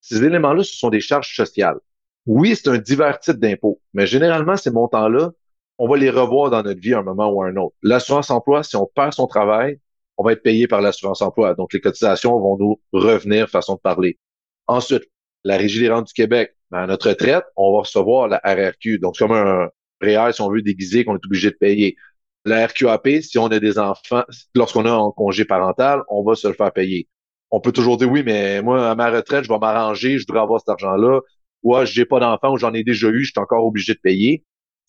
[0.00, 1.78] Ces éléments-là, ce sont des charges sociales.
[2.26, 5.32] Oui, c'est un divers type d'impôt, mais généralement, ces montants-là,
[5.78, 7.74] on va les revoir dans notre vie à un moment ou à un autre.
[7.82, 9.78] L'assurance emploi, si on perd son travail,
[10.16, 11.54] on va être payé par l'assurance emploi.
[11.54, 14.18] Donc, les cotisations vont nous revenir, façon de parler.
[14.66, 15.04] Ensuite,
[15.44, 18.98] la Régie des rentes du Québec, ben, à notre retraite, on va recevoir la RRQ.
[18.98, 19.68] Donc, c'est comme un
[20.00, 21.96] REER, si on veut déguiser, qu'on est obligé de payer.
[22.46, 24.22] La RQAP, si on a des enfants,
[24.54, 27.08] lorsqu'on a un congé parental, on va se le faire payer.
[27.50, 30.42] On peut toujours dire oui, mais moi, à ma retraite, je vais m'arranger, je voudrais
[30.42, 31.22] avoir cet argent-là.
[31.64, 33.98] Ou ah, j'ai pas d'enfants ou j'en ai déjà eu, je suis encore obligé de
[33.98, 34.44] payer.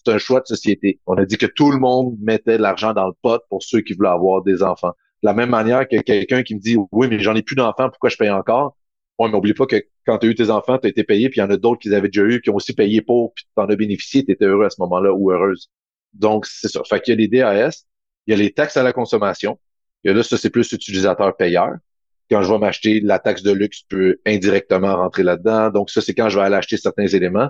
[0.05, 0.99] C'est un choix de société.
[1.07, 3.81] On a dit que tout le monde mettait de l'argent dans le pot pour ceux
[3.81, 4.93] qui voulaient avoir des enfants.
[5.23, 7.89] De la même manière que quelqu'un qui me dit oui, mais j'en ai plus d'enfants,
[7.89, 8.77] pourquoi je paye encore?
[9.17, 11.29] Ouais, mais oublie pas que quand tu as eu tes enfants, tu as été payé,
[11.29, 13.33] puis il y en a d'autres qui avaient déjà eu, qui ont aussi payé pour,
[13.33, 15.71] puis tu en as bénéficié, tu étais heureux à ce moment-là ou heureuse.
[16.17, 16.81] Donc, c'est ça.
[16.89, 17.85] Fait qu'il y a les DAS,
[18.25, 19.59] il y a les taxes à la consommation.
[20.03, 21.75] Et là, ça, c'est plus utilisateur-payeur.
[22.29, 25.69] Quand je vais m'acheter la taxe de luxe, peut indirectement rentrer là-dedans.
[25.69, 27.49] Donc, ça, c'est quand je vais aller acheter certains éléments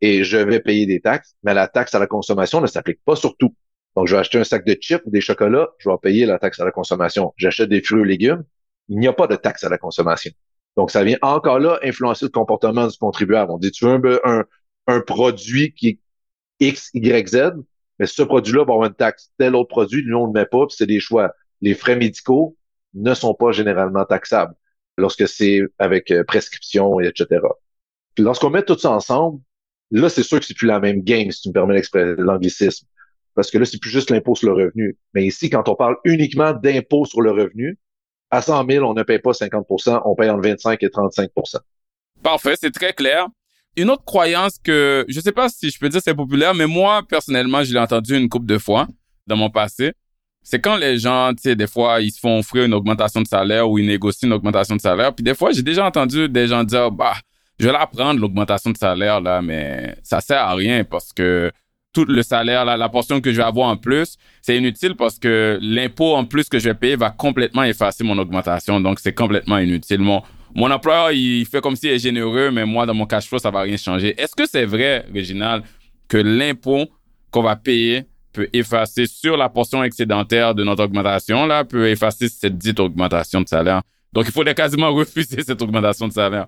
[0.00, 1.36] et je vais payer des taxes.
[1.42, 3.54] Mais la taxe à la consommation ne s'applique pas sur tout.
[3.96, 6.38] Donc, je vais acheter un sac de chips ou des chocolats, je vais payer la
[6.38, 7.32] taxe à la consommation.
[7.36, 8.44] J'achète des fruits ou légumes,
[8.88, 10.32] il n'y a pas de taxe à la consommation.
[10.76, 13.50] Donc, ça vient encore là influencer le comportement du contribuable.
[13.50, 14.44] On dit, tu veux un,
[14.86, 15.98] un, produit qui est
[16.60, 17.52] X, Y, Z,
[17.98, 19.30] mais ce produit-là va avoir une taxe.
[19.38, 21.32] Tel autre produit, nous, on ne le met pas, puis c'est des choix.
[21.60, 22.56] Les frais médicaux
[22.94, 24.54] ne sont pas généralement taxables
[24.98, 27.40] lorsque c'est avec euh, prescription, etc.
[28.14, 29.40] Puis lorsqu'on met tout ça ensemble,
[29.90, 31.82] là, c'est sûr que c'est plus la même game, si tu me permets
[32.18, 32.86] l'anglicisme.
[33.34, 34.96] Parce que là, c'est plus juste l'impôt sur le revenu.
[35.12, 37.78] Mais ici, quand on parle uniquement d'impôt sur le revenu,
[38.30, 41.58] à 100 000, on ne paye pas 50% on paye entre 25 et 35%
[42.22, 43.28] Parfait, c'est très clair.
[43.76, 47.02] Une autre croyance que, je sais pas si je peux dire c'est populaire, mais moi,
[47.06, 48.86] personnellement, je l'ai entendu une couple de fois
[49.26, 49.92] dans mon passé.
[50.42, 53.26] C'est quand les gens, tu sais, des fois, ils se font offrir une augmentation de
[53.26, 55.14] salaire ou ils négocient une augmentation de salaire.
[55.14, 57.14] Puis des fois, j'ai déjà entendu des gens dire, bah,
[57.58, 61.50] je vais la prendre, l'augmentation de salaire, là, mais ça sert à rien parce que
[61.92, 65.18] tout le salaire, la, la portion que je vais avoir en plus, c'est inutile parce
[65.18, 68.80] que l'impôt en plus que je vais payer va complètement effacer mon augmentation.
[68.80, 70.00] Donc, c'est complètement inutile.
[70.54, 73.50] Mon employeur, il fait comme s'il est généreux, mais moi, dans mon cash flow, ça
[73.50, 74.18] va rien changer.
[74.20, 75.62] Est-ce que c'est vrai, Réginal,
[76.08, 76.86] que l'impôt
[77.30, 82.28] qu'on va payer peut effacer sur la portion excédentaire de notre augmentation, là, peut effacer
[82.28, 83.82] cette dite augmentation de salaire?
[84.12, 86.46] Donc, il faudrait quasiment refuser cette augmentation de salaire.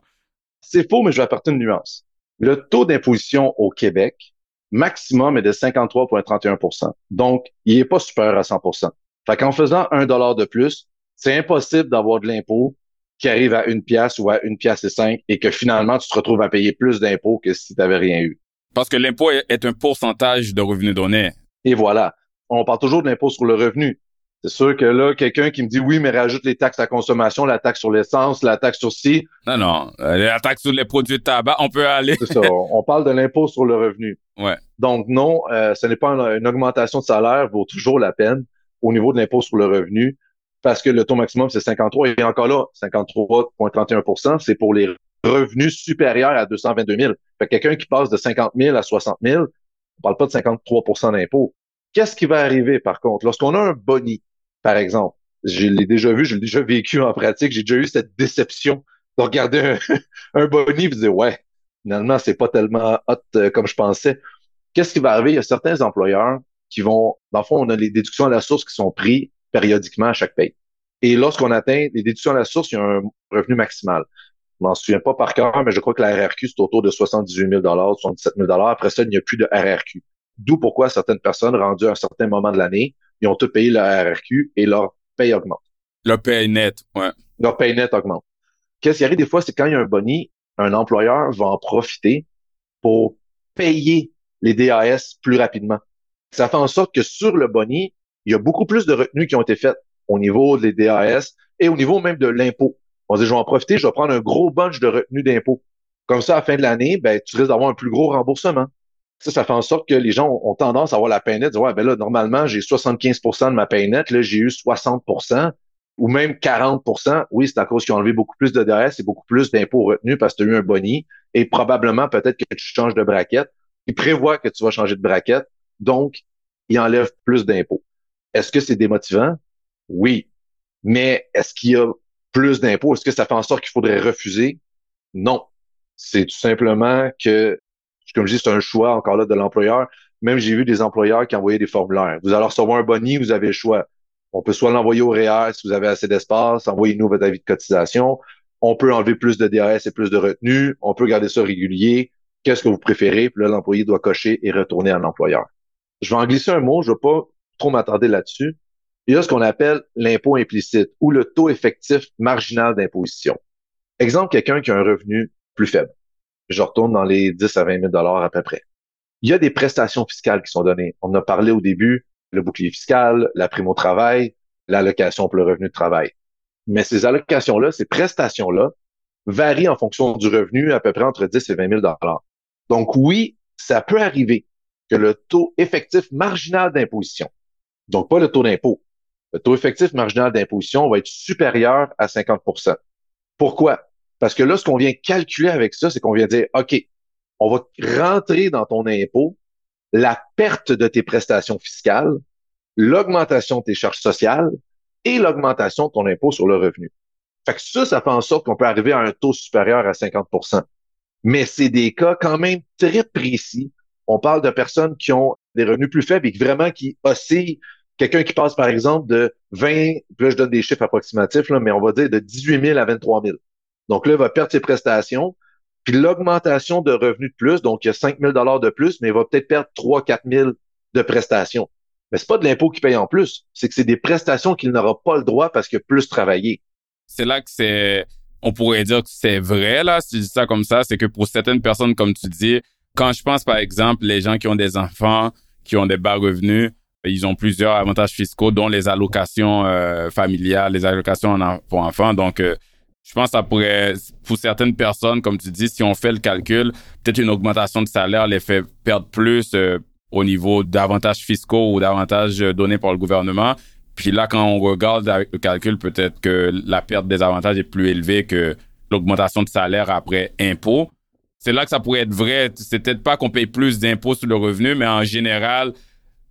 [0.60, 2.04] C'est faux, mais je vais apporter une nuance.
[2.38, 4.34] Le taux d'imposition au Québec,
[4.70, 8.90] maximum est de 53,31% Donc, il n'est pas supérieur à 100%
[9.26, 12.76] Fait qu'en faisant un dollar de plus, c'est impossible d'avoir de l'impôt
[13.18, 16.08] qui arrive à une pièce ou à une pièce et cinq et que finalement, tu
[16.08, 18.38] te retrouves à payer plus d'impôts que si tu n'avais rien eu.
[18.74, 21.32] Parce que l'impôt est un pourcentage de revenus donnés.
[21.64, 22.14] Et voilà.
[22.48, 23.98] On parle toujours de l'impôt sur le revenu.
[24.44, 27.44] C'est sûr que là, quelqu'un qui me dit oui, mais rajoute les taxes à consommation,
[27.44, 29.26] la taxe sur l'essence, la taxe sur ci.
[29.48, 29.90] Non, non.
[29.98, 32.14] Euh, la taxe sur les produits de tabac, on peut aller.
[32.20, 32.40] C'est ça.
[32.70, 34.16] On parle de l'impôt sur le revenu.
[34.38, 34.56] Ouais.
[34.78, 38.44] Donc non, euh, ce n'est pas une, augmentation de salaire, vaut toujours la peine
[38.80, 40.16] au niveau de l'impôt sur le revenu
[40.62, 42.08] parce que le taux maximum, c'est 53.
[42.18, 44.88] Et encore là, 53,31% c'est pour les
[45.24, 47.12] revenus supérieurs à 222 000.
[47.38, 51.12] Fait quelqu'un qui passe de 50 000 à 60 000, on parle pas de 53%
[51.12, 51.54] d'impôt.
[51.92, 54.22] Qu'est-ce qui va arriver, par contre, lorsqu'on a un boni,
[54.62, 55.16] par exemple?
[55.44, 58.84] Je l'ai déjà vu, je l'ai déjà vécu en pratique, j'ai déjà eu cette déception
[59.16, 59.78] de regarder un,
[60.34, 61.38] un boni et dire, ouais,
[61.82, 64.20] finalement, c'est pas tellement hot euh, comme je pensais.
[64.74, 65.32] Qu'est-ce qui va arriver?
[65.32, 66.40] Il y a certains employeurs
[66.70, 69.28] qui vont, dans le fond, on a les déductions à la source qui sont prises
[69.58, 70.54] périodiquement à chaque paye.
[71.02, 74.04] Et lorsqu'on atteint les déductions à la source, il y a un revenu maximal.
[74.60, 76.90] Je m'en souviens pas par cœur, mais je crois que la RRQ, c'est autour de
[76.90, 80.02] 78 000 77 000 Après ça, il n'y a plus de RRQ.
[80.38, 83.70] D'où pourquoi certaines personnes, rendues à un certain moment de l'année, ils ont tout payé
[83.70, 85.62] la RRQ et leur paye augmente.
[86.04, 87.10] Leur paye net, ouais.
[87.38, 88.24] Leur paye net augmente.
[88.80, 91.46] Qu'est-ce qui arrive des fois, c'est quand il y a un boni, un employeur va
[91.46, 92.26] en profiter
[92.80, 93.16] pour
[93.54, 95.78] payer les DAS plus rapidement.
[96.30, 97.94] Ça fait en sorte que sur le boni,
[98.28, 101.34] il y a beaucoup plus de retenues qui ont été faites au niveau des DAS
[101.58, 102.76] et au niveau même de l'impôt.
[103.08, 105.22] On se dit, je vais en profiter, je vais prendre un gros bunch de retenues
[105.22, 105.62] d'impôt.
[106.04, 108.66] Comme ça, à la fin de l'année, ben, tu risques d'avoir un plus gros remboursement.
[109.18, 111.56] Ça, ça fait en sorte que les gens ont, tendance à avoir la paye nette,
[111.56, 115.52] ouais, ben là, normalement, j'ai 75% de ma paye nette, là, j'ai eu 60%
[115.96, 119.02] ou même 40% Oui, c'est à cause qu'ils ont enlevé beaucoup plus de DAS et
[119.02, 122.54] beaucoup plus d'impôts retenus parce que tu as eu un boni et probablement peut-être que
[122.54, 123.48] tu changes de braquette.
[123.86, 125.46] Ils prévoient que tu vas changer de braquette,
[125.80, 126.20] donc
[126.68, 127.82] ils enlèvent plus d'impôts.
[128.34, 129.36] Est-ce que c'est démotivant?
[129.88, 130.28] Oui.
[130.82, 131.92] Mais est-ce qu'il y a
[132.32, 132.94] plus d'impôts?
[132.94, 134.58] Est-ce que ça fait en sorte qu'il faudrait refuser?
[135.14, 135.44] Non.
[135.96, 137.58] C'est tout simplement que,
[138.14, 139.88] comme je dis, c'est un choix encore là de l'employeur.
[140.22, 142.18] Même j'ai vu des employeurs qui envoyaient des formulaires.
[142.22, 143.88] Vous allez recevoir un boni, vous avez le choix.
[144.32, 147.44] On peut soit l'envoyer au REER si vous avez assez d'espace, envoyez-nous votre avis de
[147.44, 148.18] cotisation.
[148.60, 150.76] On peut enlever plus de DAS et plus de retenue.
[150.82, 152.12] On peut garder ça régulier.
[152.42, 153.30] Qu'est-ce que vous préférez?
[153.30, 155.46] Puis là, l'employé doit cocher et retourner à l'employeur.
[156.02, 156.82] Je vais en glisser un mot.
[156.82, 157.26] Je ne vais pas
[157.58, 158.56] trop m'attarder là-dessus.
[159.06, 163.36] Il y a ce qu'on appelle l'impôt implicite ou le taux effectif marginal d'imposition.
[163.98, 165.90] Exemple, quelqu'un qui a un revenu plus faible.
[166.48, 168.62] Je retourne dans les 10 à 20 000 dollars à peu près.
[169.22, 170.94] Il y a des prestations fiscales qui sont données.
[171.02, 174.34] On a parlé au début, le bouclier fiscal, la prime au travail,
[174.68, 176.12] l'allocation pour le revenu de travail.
[176.66, 178.70] Mais ces allocations-là, ces prestations-là,
[179.26, 182.24] varient en fonction du revenu à peu près entre 10 et 20 000 dollars.
[182.68, 184.46] Donc oui, ça peut arriver
[184.88, 187.28] que le taux effectif marginal d'imposition,
[187.88, 188.82] donc pas le taux d'impôt,
[189.32, 192.76] le taux effectif marginal d'imposition va être supérieur à 50%
[193.36, 193.82] Pourquoi?
[194.18, 196.74] Parce que là, ce qu'on vient calculer avec ça, c'est qu'on vient dire, OK,
[197.38, 197.64] on va
[197.98, 199.36] rentrer dans ton impôt
[199.92, 202.12] la perte de tes prestations fiscales,
[202.76, 204.50] l'augmentation de tes charges sociales
[205.04, 206.92] et l'augmentation de ton impôt sur le revenu.
[207.46, 209.92] Fait que ça, ça fait en sorte qu'on peut arriver à un taux supérieur à
[209.92, 210.62] 50%
[211.22, 213.72] Mais c'est des cas quand même très précis
[214.08, 217.60] on parle de personnes qui ont des revenus plus faibles et vraiment qui oscillent.
[217.98, 221.72] Quelqu'un qui passe, par exemple, de 20, là, je donne des chiffres approximatifs, là, mais
[221.72, 223.36] on va dire de 18 000 à 23 000.
[223.88, 225.36] Donc là, il va perdre ses prestations.
[225.84, 229.08] Puis l'augmentation de revenus de plus, donc il y a 5 000 de plus, mais
[229.08, 230.50] il va peut-être perdre 3 4 000
[230.94, 231.68] de prestations.
[232.12, 234.70] Mais c'est pas de l'impôt qu'il paye en plus, c'est que c'est des prestations qu'il
[234.70, 236.62] n'aura pas le droit parce qu'il a plus travaillé.
[237.06, 238.06] C'est là que c'est,
[238.42, 241.06] on pourrait dire que c'est vrai, là, si je dis ça comme ça, c'est que
[241.06, 242.60] pour certaines personnes, comme tu dis,
[242.96, 245.32] quand je pense, par exemple, les gens qui ont des enfants,
[245.64, 246.72] qui ont des bas revenus,
[247.10, 252.14] ils ont plusieurs avantages fiscaux, dont les allocations euh, familiales, les allocations pour enfants.
[252.14, 252.56] Donc, euh,
[253.02, 253.94] je pense que ça pourrait,
[254.24, 257.88] pour certaines personnes, comme tu dis, si on fait le calcul, peut-être une augmentation de
[257.88, 259.78] salaire les fait perdre plus euh,
[260.10, 263.54] au niveau d'avantages fiscaux ou d'avantages donnés par le gouvernement.
[263.94, 267.88] Puis là, quand on regarde le calcul, peut-être que la perte des avantages est plus
[267.88, 268.56] élevée que
[268.90, 270.90] l'augmentation de salaire après impôt
[271.38, 272.50] c'est là que ça pourrait être vrai.
[272.56, 275.72] C'est peut-être pas qu'on paye plus d'impôts sur le revenu, mais en général,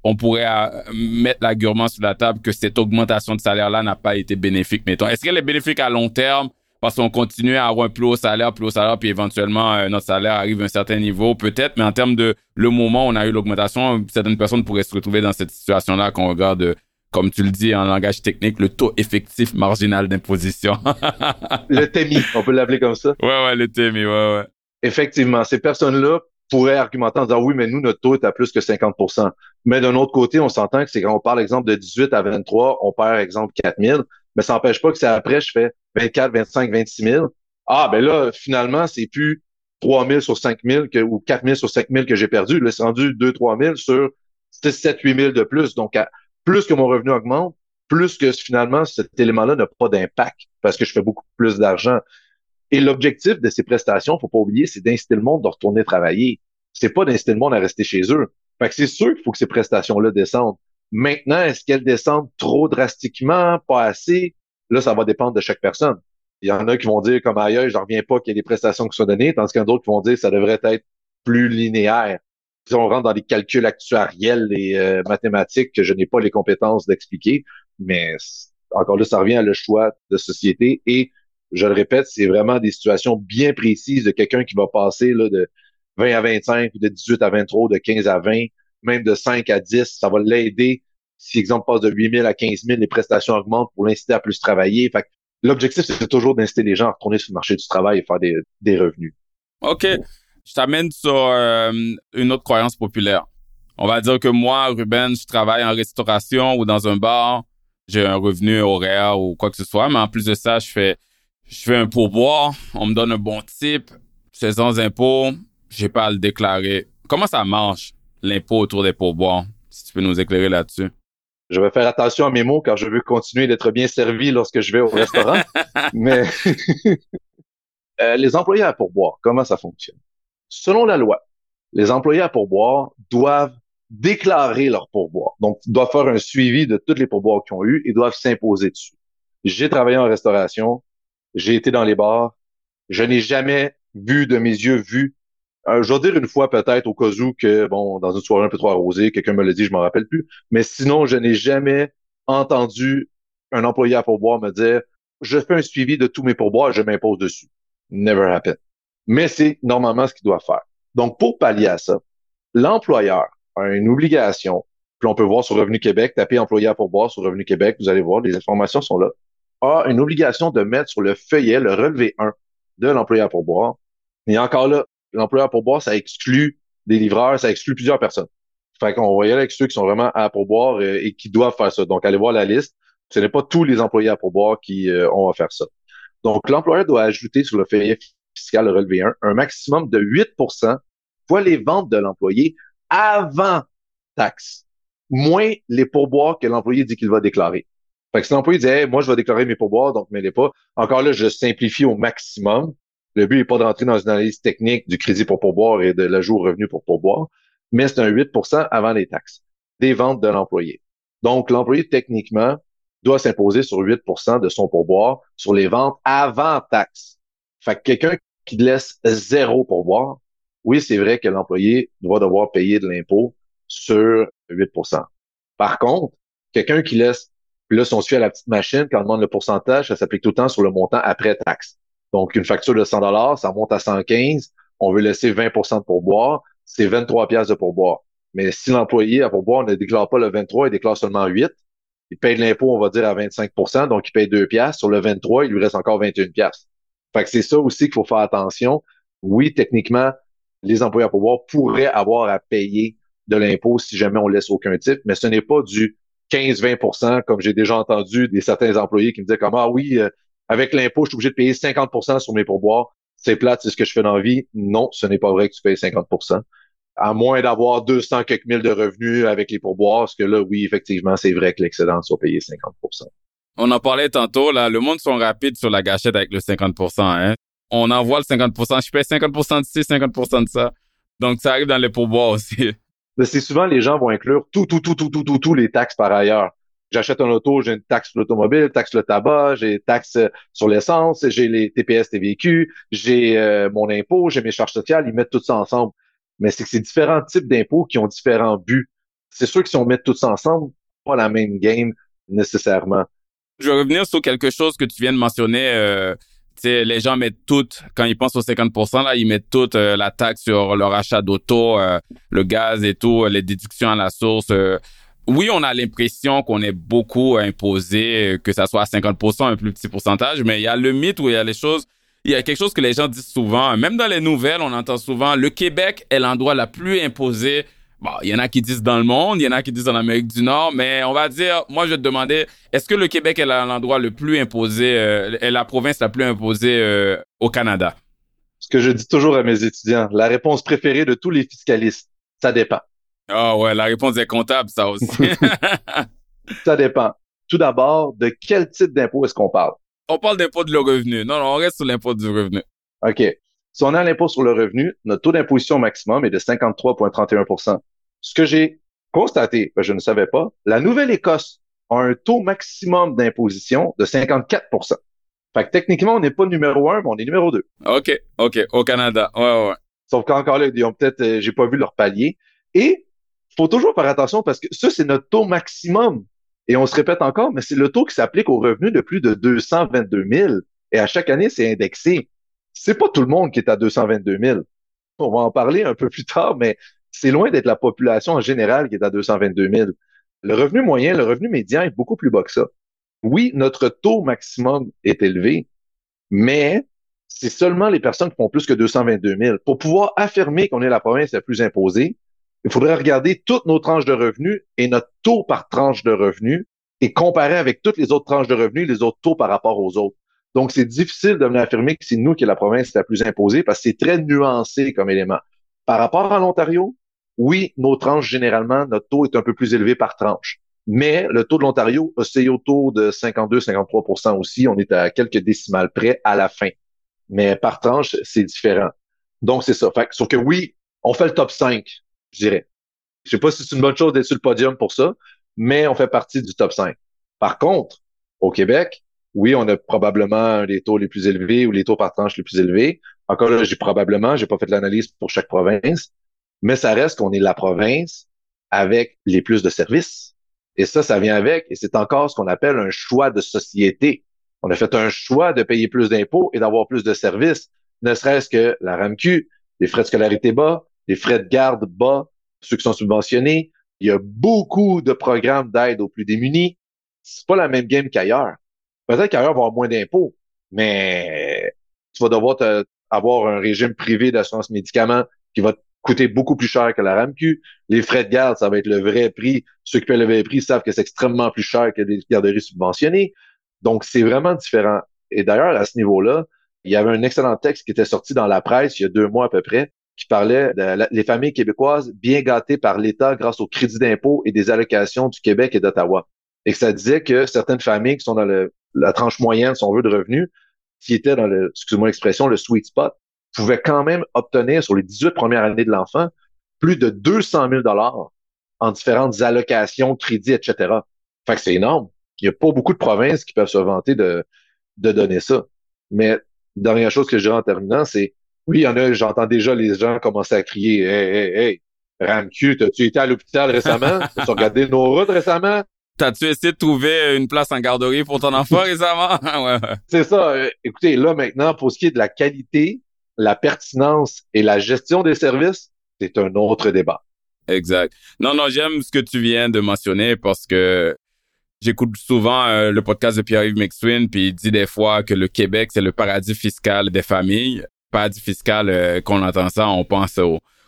[0.04, 4.16] on pourrait euh, mettre l'argument sur la table que cette augmentation de salaire-là n'a pas
[4.16, 5.08] été bénéfique, mettons.
[5.08, 8.16] Est-ce qu'elle est bénéfique à long terme parce qu'on continue à avoir un plus haut
[8.16, 11.76] salaire, plus haut salaire, puis éventuellement euh, notre salaire arrive à un certain niveau, peut-être,
[11.76, 14.94] mais en termes de le moment où on a eu l'augmentation, certaines personnes pourraient se
[14.94, 16.76] retrouver dans cette situation-là qu'on regarde
[17.12, 20.78] comme tu le dis en langage technique, le taux effectif marginal d'imposition.
[21.70, 23.16] le TEMI, on peut l'appeler comme ça.
[23.22, 24.44] Ouais, ouais, le TEMI, ouais, ouais.
[24.84, 28.52] Effectivement, ces personnes-là pourraient argumenter en disant oui, mais nous, notre taux est à plus
[28.52, 29.30] que 50%
[29.66, 32.22] Mais d'un autre côté, on s'entend que c'est quand on parle, exemple, de 18 à
[32.22, 34.04] 23, on perd, exemple, 4 000,
[34.36, 37.28] mais ça n'empêche pas que c'est après, je fais 24, 25, 26 000.
[37.68, 39.44] Ah, ben là, finalement, c'est plus
[39.82, 42.60] 3 000 sur 5 000 que, ou 4 000 sur 5 000 que j'ai perdu.
[42.60, 44.10] Là, c'est rendu 2, 3 000 sur
[44.52, 45.76] 7, 8 000 de plus.
[45.76, 45.94] Donc,
[46.46, 47.56] plus que mon revenu augmente,
[47.88, 52.00] plus que finalement, cet élément-là n'a pas d'impact parce que je fais beaucoup plus d'argent.
[52.72, 56.42] Et l'objectif de ces prestations, faut pas oublier, c'est d'inciter le monde de retourner travailler.
[56.74, 58.28] C'est pas d'inciter le monde à rester chez eux.
[58.60, 60.56] Fait que c'est sûr qu'il faut que ces prestations-là descendent.
[60.92, 64.36] Maintenant, est-ce qu'elles descendent trop drastiquement, pas assez?
[64.70, 65.98] Là, ça va dépendre de chaque personne.
[66.42, 68.42] Il y en a qui vont dire, comme ailleurs, j'en reviens pas qu'il y ait
[68.42, 70.20] des prestations qui soient données, tandis qu'il y en a d'autres qui vont dire que
[70.20, 70.86] ça devrait être
[71.24, 72.20] plus linéaire.
[72.68, 76.30] Si on rentre dans les calculs actuariels et euh, mathématiques que je n'ai pas les
[76.30, 77.44] compétences d'expliquer,
[77.80, 78.16] mais
[78.72, 81.12] encore là, ça revient à le choix de société et
[81.52, 85.30] je le répète, c'est vraiment des situations bien précises de quelqu'un qui va passer là,
[85.30, 85.48] de
[85.98, 88.46] 20 à 25, de 18 à 23, de 15 à 20,
[88.84, 89.98] même de 5 à 10.
[90.00, 90.84] Ça va l'aider.
[91.18, 94.20] Si, exemple, passe de 8 000 à 15 000, les prestations augmentent pour l'inciter à
[94.20, 94.90] plus travailler.
[94.92, 95.06] Fait
[95.42, 98.20] l'objectif, c'est toujours d'inciter les gens à retourner sur le marché du travail et faire
[98.20, 99.14] des, revenus.
[99.62, 99.88] OK.
[100.46, 101.72] Je t'amène sur euh,
[102.14, 103.26] une autre croyance populaire.
[103.78, 107.44] On va dire que moi, Ruben, je travaille en restauration ou dans un bar.
[107.88, 109.90] J'ai un revenu horaire ou quoi que ce soit.
[109.90, 110.98] Mais en plus de ça, je fais
[111.48, 113.92] je fais un pourboire, on me donne un bon type,
[114.32, 115.32] c'est sans impôt,
[115.70, 116.88] j'ai pas à le déclarer.
[117.08, 119.46] Comment ça marche, l'impôt autour des pourboires?
[119.70, 120.90] Si tu peux nous éclairer là-dessus?
[121.50, 124.60] Je vais faire attention à mes mots car je veux continuer d'être bien servi lorsque
[124.60, 125.42] je vais au restaurant.
[125.94, 126.24] Mais
[128.02, 129.98] euh, les employés à pourboire, comment ça fonctionne?
[130.50, 131.22] Selon la loi,
[131.72, 133.56] les employés à pourboire doivent
[133.90, 135.36] déclarer leur pourboire.
[135.40, 138.16] Donc, ils doivent faire un suivi de tous les pourboires qu'ils ont eu et doivent
[138.16, 138.96] s'imposer dessus.
[139.46, 140.84] J'ai travaillé en restauration,
[141.38, 142.36] j'ai été dans les bars.
[142.90, 145.16] Je n'ai jamais vu de mes yeux vu.
[145.68, 148.46] Euh, je vais dire une fois peut-être au cas où que, bon, dans une soirée
[148.46, 150.28] un peu trop arrosée, quelqu'un me l'a dit, je m'en rappelle plus.
[150.52, 151.94] Mais sinon, je n'ai jamais
[152.26, 153.10] entendu
[153.52, 154.82] un employé à pourboire me dire,
[155.22, 157.48] je fais un suivi de tous mes pourboires, je m'impose dessus.
[157.90, 158.58] Never happened.
[159.06, 160.62] Mais c'est normalement ce qu'il doit faire.
[160.96, 162.00] Donc, pour pallier à ça,
[162.54, 164.66] l'employeur a une obligation,
[165.00, 167.90] puis on peut voir sur Revenu Québec, taper employé à pourboire sur Revenu Québec, vous
[167.90, 169.10] allez voir, les informations sont là
[169.62, 172.32] a une obligation de mettre sur le feuillet le relevé 1
[172.80, 173.76] de l'employeur pour boire.
[174.28, 178.28] Et encore là, l'employeur pour boire, ça exclut des livreurs, ça exclut plusieurs personnes.
[178.80, 181.72] Fait qu'on aller avec ceux qui sont vraiment à pourboire euh, et qui doivent faire
[181.72, 181.86] ça.
[181.86, 182.76] Donc, allez voir la liste.
[183.10, 185.66] Ce n'est pas tous les employés à pourboire qui euh, ont à faire ça.
[186.24, 187.98] Donc, l'employeur doit ajouter sur le feuillet
[188.36, 190.78] fiscal le relevé 1 un maximum de 8%
[191.28, 192.56] fois les ventes de l'employé
[192.90, 193.64] avant
[194.16, 194.66] taxe,
[195.10, 197.68] moins les pourboires que l'employé dit qu'il va déclarer.
[198.14, 200.52] Fait que si l'employé dit moi, je vais déclarer mes pourboires, donc les pas.
[200.76, 202.74] Encore là, je simplifie au maximum.
[203.16, 206.04] Le but n'est pas d'entrer dans une analyse technique du crédit pour pourboire et de
[206.04, 207.28] l'ajout au revenu pour pourboire,
[207.72, 209.42] mais c'est un 8% avant les taxes
[209.80, 210.82] des ventes de l'employé.
[211.24, 212.58] Donc, l'employé, techniquement,
[213.04, 217.20] doit s'imposer sur 8% de son pourboire sur les ventes avant taxe.
[217.60, 220.20] Fait que quelqu'un qui laisse zéro pourboire,
[220.64, 223.36] oui, c'est vrai que l'employé doit devoir payer de l'impôt
[223.68, 225.04] sur 8%
[225.58, 226.16] Par contre,
[226.54, 227.32] quelqu'un qui laisse
[227.68, 229.96] puis là, si on suit à la petite machine, quand on demande le pourcentage, ça
[229.96, 231.78] s'applique tout le temps sur le montant après taxe.
[232.14, 234.54] Donc, une facture de 100 dollars, ça monte à 115.
[234.80, 238.00] On veut laisser 20% de pourboire, c'est 23 pièces de pourboire.
[238.34, 241.52] Mais si l'employé à pourboire ne déclare pas le 23, il déclare seulement 8,
[242.12, 244.78] il paye de l'impôt, on va dire, à 25% donc il paye 2 pièces.
[244.78, 246.68] Sur le 23, il lui reste encore 21 pièces.
[247.14, 248.84] Fait que c'est ça aussi qu'il faut faire attention.
[249.22, 250.12] Oui, techniquement,
[250.64, 252.96] les employés à pourboire pourraient avoir à payer
[253.28, 255.98] de l'impôt si jamais on laisse aucun type, mais ce n'est pas du
[256.32, 260.10] 15-20% comme j'ai déjà entendu des certains employés qui me disaient comme Ah oui, euh,
[260.48, 262.96] avec l'impôt, je suis obligé de payer 50% sur mes pourboires.
[263.16, 264.48] C'est plate, c'est ce que je fais dans la vie.
[264.54, 266.42] Non, ce n'est pas vrai que tu payes 50%
[266.98, 270.66] à moins d'avoir 200 quelques mille de revenus avec les pourboires, parce que là, oui,
[270.66, 273.04] effectivement, c'est vrai que l'excédent soit payé 50%
[273.58, 277.02] On en parlait tantôt, là, le monde sont rapides sur la gâchette avec le 50%
[277.02, 277.36] hein.
[277.70, 280.72] On envoie le 50% je paye 50% de ci, 50% de ça.
[281.20, 282.72] Donc, ça arrive dans les pourboires aussi
[283.26, 285.96] c'est souvent les gens vont inclure tout, tout, tout, tout, tout, tout, tous les taxes
[285.96, 286.52] par ailleurs.
[286.92, 290.70] J'achète un auto, j'ai une taxe sur l'automobile, taxe le tabac, j'ai taxe euh, sur
[290.70, 295.30] l'essence, j'ai les TPS, TVQ, j'ai euh, mon impôt, j'ai mes charges sociales, ils mettent
[295.30, 295.92] tout ça ensemble.
[296.40, 298.90] Mais c'est que c'est différents types d'impôts qui ont différents buts.
[299.30, 300.72] C'est sûr que si on met tout ça ensemble,
[301.04, 301.92] pas la même game
[302.30, 303.04] nécessairement.
[303.60, 305.70] Je vais revenir sur quelque chose que tu viens de mentionner.
[305.74, 306.16] Euh
[306.64, 310.12] les gens mettent tout, quand ils pensent aux 50%, là, ils mettent toute euh, la
[310.12, 312.00] taxe sur leur achat d'auto, euh,
[312.30, 314.48] le gaz et tout, les déductions à la source.
[314.52, 314.78] Euh.
[315.28, 319.74] oui, on a l'impression qu'on est beaucoup imposé, que ça soit à 50%, un plus
[319.74, 321.86] petit pourcentage, mais il y a le mythe où il y a les choses,
[322.24, 324.74] il y a quelque chose que les gens disent souvent, même dans les nouvelles, on
[324.74, 327.66] entend souvent, le Québec est l'endroit la plus imposé.
[328.00, 329.72] Bon, il y en a qui disent dans le monde, il y en a qui
[329.72, 332.88] disent en Amérique du Nord, mais on va dire, moi je vais te demander, est-ce
[332.88, 336.80] que le Québec est l'endroit le plus imposé, euh, est la province la plus imposée
[336.80, 337.96] euh, au Canada?
[338.60, 342.10] Ce que je dis toujours à mes étudiants, la réponse préférée de tous les fiscalistes,
[342.40, 342.80] ça dépend.
[343.30, 345.08] Ah ouais, la réponse est comptable, ça aussi.
[346.66, 347.14] ça dépend.
[347.48, 349.74] Tout d'abord, de quel type d'impôt est-ce qu'on parle?
[350.08, 351.26] On parle d'impôt de le revenu.
[351.26, 352.62] Non, non, on reste sur l'impôt du revenu.
[353.02, 353.24] OK.
[353.78, 357.78] Si on a l'impôt sur le revenu, notre taux d'imposition maximum est de 53,31%
[358.22, 358.80] Ce que j'ai
[359.12, 361.62] constaté, ben, je ne savais pas, la Nouvelle-Écosse
[361.92, 364.96] a un taux maximum d'imposition de 54%
[365.56, 367.68] Fait que techniquement, on n'est pas numéro un, mais on est numéro deux.
[367.86, 369.30] OK, OK, au Canada.
[369.36, 369.76] Ouais, ouais.
[370.08, 372.40] Sauf qu'encore là, ils ont peut-être, euh, j'ai pas vu leur palier.
[372.74, 373.06] Et
[373.56, 376.26] faut toujours faire attention parce que ça, c'est notre taux maximum.
[376.68, 379.22] Et on se répète encore, mais c'est le taux qui s'applique aux revenus de plus
[379.22, 380.54] de 222 000.
[380.94, 382.28] Et à chaque année, c'est indexé.
[382.82, 384.60] C'est pas tout le monde qui est à 222 000.
[385.20, 386.78] On va en parler un peu plus tard, mais
[387.12, 389.90] c'est loin d'être la population en général qui est à 222 000.
[390.44, 392.68] Le revenu moyen, le revenu médian est beaucoup plus bas que ça.
[393.24, 395.68] Oui, notre taux maximum est élevé,
[396.30, 396.86] mais
[397.28, 399.58] c'est seulement les personnes qui font plus que 222 000.
[399.66, 402.16] Pour pouvoir affirmer qu'on est la province la plus imposée,
[402.64, 406.66] il faudrait regarder toutes nos tranches de revenus et notre taux par tranche de revenus
[407.02, 409.98] et comparer avec toutes les autres tranches de revenus, les autres taux par rapport aux
[409.98, 410.18] autres.
[410.58, 413.22] Donc, c'est difficile de venir affirmer que c'est nous qui est la province la plus
[413.22, 415.38] imposée parce que c'est très nuancé comme élément.
[415.86, 416.96] Par rapport à l'Ontario,
[417.38, 420.60] oui, nos tranches, généralement, notre taux est un peu plus élevé par tranche.
[420.88, 424.68] Mais le taux de l'Ontario oscille autour de 52-53% aussi.
[424.68, 426.70] On est à quelques décimales près à la fin.
[427.30, 428.90] Mais par tranche, c'est différent.
[429.44, 429.92] Donc, c'est ça.
[429.94, 431.86] Fait, sauf que oui, on fait le top 5
[432.32, 432.68] je dirais.
[433.26, 435.14] Je sais pas si c'est une bonne chose d'être sur le podium pour ça,
[435.56, 436.96] mais on fait partie du top 5.
[437.38, 437.98] Par contre,
[438.40, 439.04] au Québec,
[439.38, 442.44] oui, on a probablement les taux les plus élevés ou les taux par tranche les
[442.44, 443.02] plus élevés.
[443.28, 446.12] Encore là, j'ai probablement, j'ai pas fait l'analyse pour chaque province,
[446.64, 448.28] mais ça reste qu'on est la province
[448.72, 450.36] avec les plus de services.
[450.76, 454.24] Et ça, ça vient avec, et c'est encore ce qu'on appelle un choix de société.
[454.64, 457.70] On a fait un choix de payer plus d'impôts et d'avoir plus de services,
[458.02, 459.48] ne serait-ce que la RAMQ,
[459.80, 462.26] les frais de scolarité bas, les frais de garde bas,
[462.62, 463.72] ceux qui sont subventionnés.
[464.00, 466.80] Il y a beaucoup de programmes d'aide aux plus démunis.
[467.22, 468.56] C'est pas la même game qu'ailleurs.
[469.08, 470.36] Peut-être qu'ailleurs, il va avoir moins d'impôts,
[470.72, 471.74] mais
[472.14, 472.58] tu vas devoir
[473.10, 477.16] avoir un régime privé d'assurance médicaments qui va te coûter beaucoup plus cher que la
[477.16, 477.62] RAMQ.
[477.90, 479.66] Les frais de garde, ça va être le vrai prix.
[479.84, 482.62] Ceux qui paient le vrai prix savent que c'est extrêmement plus cher que des garderies
[482.62, 483.34] subventionnées.
[483.82, 485.00] Donc, c'est vraiment différent.
[485.32, 486.46] Et d'ailleurs, à ce niveau-là,
[486.84, 489.10] il y avait un excellent texte qui était sorti dans la presse il y a
[489.10, 490.74] deux mois à peu près, qui parlait
[491.12, 495.42] des familles québécoises bien gâtées par l'État grâce au crédit d'impôt et des allocations du
[495.42, 496.28] Québec et d'Ottawa.
[496.66, 498.46] Et que ça disait que certaines familles qui sont dans
[499.00, 500.50] la tranche moyenne, si on veut, de revenus,
[501.00, 503.14] qui étaient dans le, excusez-moi l'expression, le sweet spot,
[503.56, 506.30] pouvaient quand même obtenir sur les 18 premières années de l'enfant
[506.80, 508.32] plus de 200 000 dollars
[508.80, 510.94] en différentes allocations, crédits, etc.
[511.48, 512.10] Fait que c'est énorme.
[512.40, 514.44] Il n'y a pas beaucoup de provinces qui peuvent se vanter de,
[514.98, 515.66] de donner ça.
[516.12, 516.40] Mais
[516.76, 518.34] dernière chose que je dirais en terminant, c'est
[518.68, 521.82] oui, il y en a, j'entends déjà les gens commencer à crier Hey, hey, hey,
[522.20, 524.20] Ramcu, t'as-tu été à l'hôpital récemment?
[524.36, 525.84] T'as regardé nos routes récemment?
[526.18, 529.40] T'as-tu essayé de trouver une place en garderie pour ton enfant récemment?
[529.66, 529.78] ouais.
[530.08, 530.50] C'est ça.
[530.50, 533.02] Euh, écoutez, là maintenant, pour ce qui est de la qualité,
[533.38, 537.24] la pertinence et la gestion des services, c'est un autre débat.
[537.68, 538.14] Exact.
[538.40, 541.16] Non, non, j'aime ce que tu viens de mentionner parce que
[541.82, 545.48] j'écoute souvent euh, le podcast de Pierre-Yves McSween, puis il dit des fois que le
[545.48, 550.40] Québec, c'est le paradis fiscal des familles paradis fiscal, euh, qu'on entend ça, on pense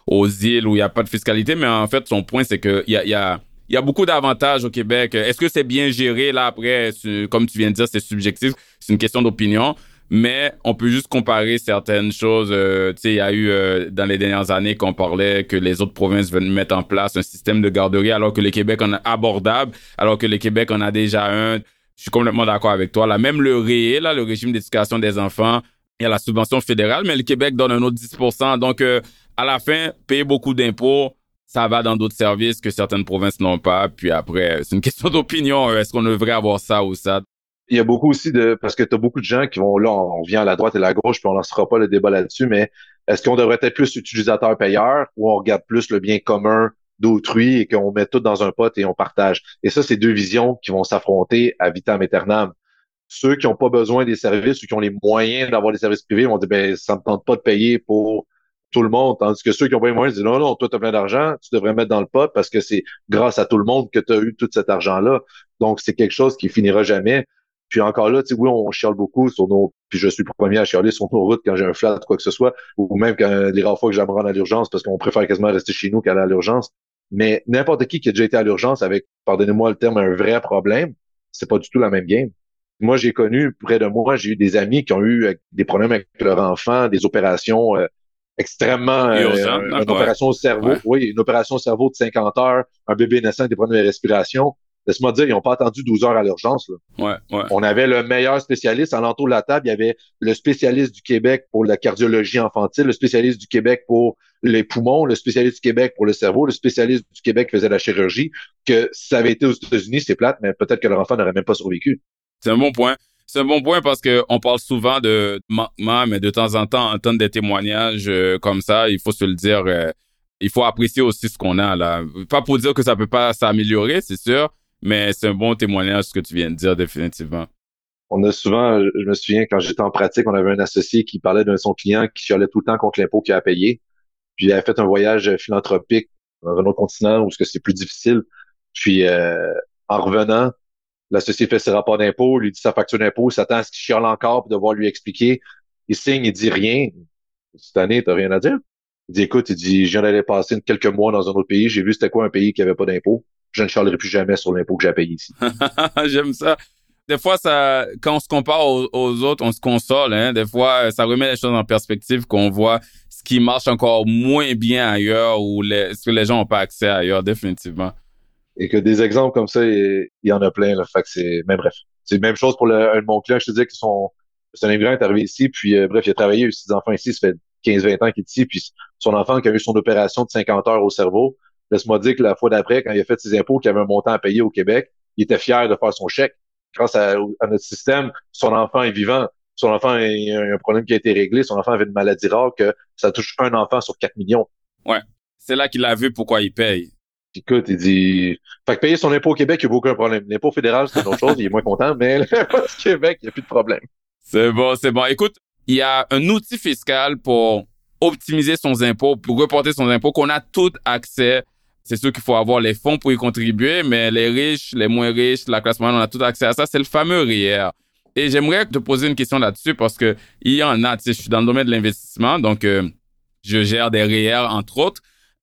[0.08, 2.60] aux, îles où il n'y a pas de fiscalité, mais en fait, son point, c'est
[2.60, 3.42] qu'il y a, y, a,
[3.74, 5.16] y a beaucoup d'avantages au Québec.
[5.16, 6.32] Est-ce que c'est bien géré?
[6.32, 6.92] Là, après,
[7.30, 9.76] comme tu viens de dire, c'est subjectif, c'est une question d'opinion.
[10.12, 12.50] Mais on peut juste comparer certaines choses.
[12.52, 15.56] Euh, tu sais, il y a eu euh, dans les dernières années qu'on parlait que
[15.56, 18.82] les autres provinces veulent mettre en place un système de garderie alors que le Québec
[18.82, 21.58] en a abordable, alors que le Québec en a déjà un.
[21.96, 23.06] Je suis complètement d'accord avec toi.
[23.06, 25.62] Là, même le RÉE, là, le régime d'éducation des enfants,
[26.00, 29.02] il y a la subvention fédérale, mais le Québec donne un autre 10% Donc, euh,
[29.36, 31.14] à la fin, payer beaucoup d'impôts,
[31.50, 33.90] ça va dans d'autres services que certaines provinces n'ont pas.
[33.90, 35.76] Puis après, c'est une question d'opinion.
[35.76, 37.22] Est-ce qu'on devrait avoir ça ou ça?
[37.70, 38.56] Il y a beaucoup aussi de...
[38.62, 39.80] Parce que tu as beaucoup de gens qui vont...
[39.80, 41.88] Là, on vient à la droite et à la gauche, puis on lancera pas le
[41.88, 42.72] débat là-dessus, mais
[43.08, 46.70] est-ce qu'on devrait être plus utilisateur-payeur ou on regarde plus le bien commun
[47.00, 49.42] d'autrui et qu'on met tout dans un pot et on partage?
[49.64, 52.54] Et ça, c'est deux visions qui vont s'affronter à vitam aeternam
[53.12, 56.04] ceux qui n'ont pas besoin des services ou qui ont les moyens d'avoir des services
[56.04, 58.28] privés vont dire ben ça me tente pas de payer pour
[58.72, 59.18] tout le monde.
[59.20, 60.92] Tandis que ceux qui ont pas les moyens disent non, non, toi, tu as plein
[60.92, 63.90] d'argent, tu devrais mettre dans le pot parce que c'est grâce à tout le monde
[63.92, 65.22] que tu as eu tout cet argent-là.
[65.60, 67.26] Donc, c'est quelque chose qui finira jamais.
[67.70, 70.32] Puis encore là, tu sais, oui, on chiale beaucoup sur nos, puis je suis le
[70.36, 72.98] premier à chialer sur nos routes quand j'ai un flat, quoi que ce soit, ou
[72.98, 75.72] même quand les rares fois que j'aime rendre à l'urgence parce qu'on préfère quasiment rester
[75.72, 76.72] chez nous qu'aller à l'urgence.
[77.12, 80.42] Mais n'importe qui qui a déjà été à l'urgence avec, pardonnez-moi le terme, un vrai
[80.42, 80.94] problème,
[81.32, 82.30] c'est pas du tout la même game.
[82.80, 85.92] Moi, j'ai connu près de moi, j'ai eu des amis qui ont eu des problèmes
[85.92, 87.88] avec leur enfant, des opérations euh,
[88.40, 90.74] extrêmement euh, une opération au cerveau.
[90.86, 93.86] Oui, une opération au cerveau de 50 heures, un bébé naissant avec des problèmes de
[93.86, 94.56] respiration.
[94.88, 96.72] Laisse-moi dire, ils n'ont pas attendu 12 heures à l'urgence.
[96.98, 97.44] Ouais, ouais.
[97.52, 98.94] On avait le meilleur spécialiste.
[98.94, 102.40] À l'entour de la table, il y avait le spécialiste du Québec pour la cardiologie
[102.40, 106.46] infantile, le spécialiste du Québec pour les poumons, le spécialiste du Québec pour le cerveau,
[106.46, 108.32] le spécialiste du Québec faisait la chirurgie.
[108.66, 111.44] Que ça avait été aux États-Unis, c'est plate, mais peut-être que leur enfant n'aurait même
[111.44, 112.02] pas survécu.
[112.40, 112.96] C'est un bon point.
[113.32, 116.66] C'est un bon point parce que on parle souvent de manquement, mais de temps en
[116.66, 119.92] temps, entendre des témoignages euh, comme ça, il faut se le dire, euh,
[120.42, 122.04] il faut apprécier aussi ce qu'on a là.
[122.28, 124.52] Pas pour dire que ça peut pas s'améliorer, c'est sûr,
[124.82, 127.46] mais c'est un bon témoignage ce que tu viens de dire définitivement.
[128.10, 131.20] On a souvent, je me souviens quand j'étais en pratique, on avait un associé qui
[131.20, 133.80] parlait de son client qui chialait tout le temps contre l'impôt qu'il a payé.
[134.38, 136.10] Puis il avait fait un voyage philanthropique
[136.42, 138.24] dans un autre continent où c'est plus difficile.
[138.74, 139.54] Puis euh,
[139.88, 140.50] en revenant,
[141.12, 144.06] L'associé fait ses rapports d'impôt, lui dit sa facture d'impôt, s'attend à ce qu'il chiale
[144.06, 145.42] encore pour devoir lui expliquer.
[145.88, 146.88] Il signe, il dit rien.
[147.56, 148.58] Cette année, t'as rien à dire?
[149.10, 151.68] Il dit, écoute, il dit, je viens d'aller passer quelques mois dans un autre pays,
[151.68, 153.26] j'ai vu c'était quoi un pays qui avait pas d'impôt.
[153.52, 155.34] Je ne chialerai plus jamais sur l'impôt que j'ai payé ici.
[156.06, 156.56] J'aime ça.
[157.08, 160.14] Des fois, ça, quand on se compare aux, autres, on se console.
[160.14, 160.32] Hein?
[160.32, 162.80] Des fois, ça remet les choses en perspective, qu'on voit
[163.10, 166.88] ce qui marche encore moins bien ailleurs ou ce que les gens n'ont pas accès
[166.88, 167.94] ailleurs, définitivement
[168.60, 170.76] et que des exemples comme ça, il, y en a plein.
[170.76, 170.84] Là.
[170.92, 171.74] Fait que c'est, même bref.
[172.04, 173.40] C'est la même chose pour le, un de mon client.
[173.40, 174.12] Je te disais que son,
[174.54, 176.52] c'est un immigrant est arrivé ici, puis euh, bref, il a travaillé, il a eu
[176.52, 177.36] six enfants ici, ça fait
[177.66, 178.62] 15-20 ans qu'il est ici, puis
[178.98, 181.38] son enfant qui a eu son opération de 50 heures au cerveau,
[181.72, 183.86] laisse-moi dire que la fois d'après, quand il a fait ses impôts, qu'il avait un
[183.86, 186.34] montant à payer au Québec, il était fier de faire son chèque.
[186.76, 189.28] Grâce à, notre système, son enfant est vivant.
[189.56, 191.44] Son enfant a un problème qui a été réglé.
[191.44, 194.48] Son enfant avait une maladie rare que ça touche un enfant sur 4 millions.
[194.86, 195.00] Ouais.
[195.40, 196.92] C'est là qu'il a vu pourquoi il paye.
[197.36, 198.38] Écoute, il dit.
[198.66, 200.24] Fait que payer son impôt au Québec, il n'y a aucun problème.
[200.28, 203.30] L'impôt fédéral, c'est autre chose, il est moins content, mais l'impôt du Québec, il n'y
[203.30, 203.82] a plus de problème.
[204.20, 205.06] C'est bon, c'est bon.
[205.06, 205.36] Écoute,
[205.68, 207.68] il y a un outil fiscal pour
[208.02, 211.44] optimiser son impôt, pour reporter son impôt, qu'on a tout accès.
[211.84, 215.12] C'est sûr qu'il faut avoir les fonds pour y contribuer, mais les riches, les moins
[215.12, 216.66] riches, la classe moyenne, on a tout accès à ça.
[216.66, 217.70] C'est le fameux RIER.
[218.16, 221.14] Et j'aimerais te poser une question là-dessus parce que il y en a, tu sais,
[221.14, 222.90] je suis dans le domaine de l'investissement, donc euh,
[223.44, 225.02] je gère des RIER, entre autres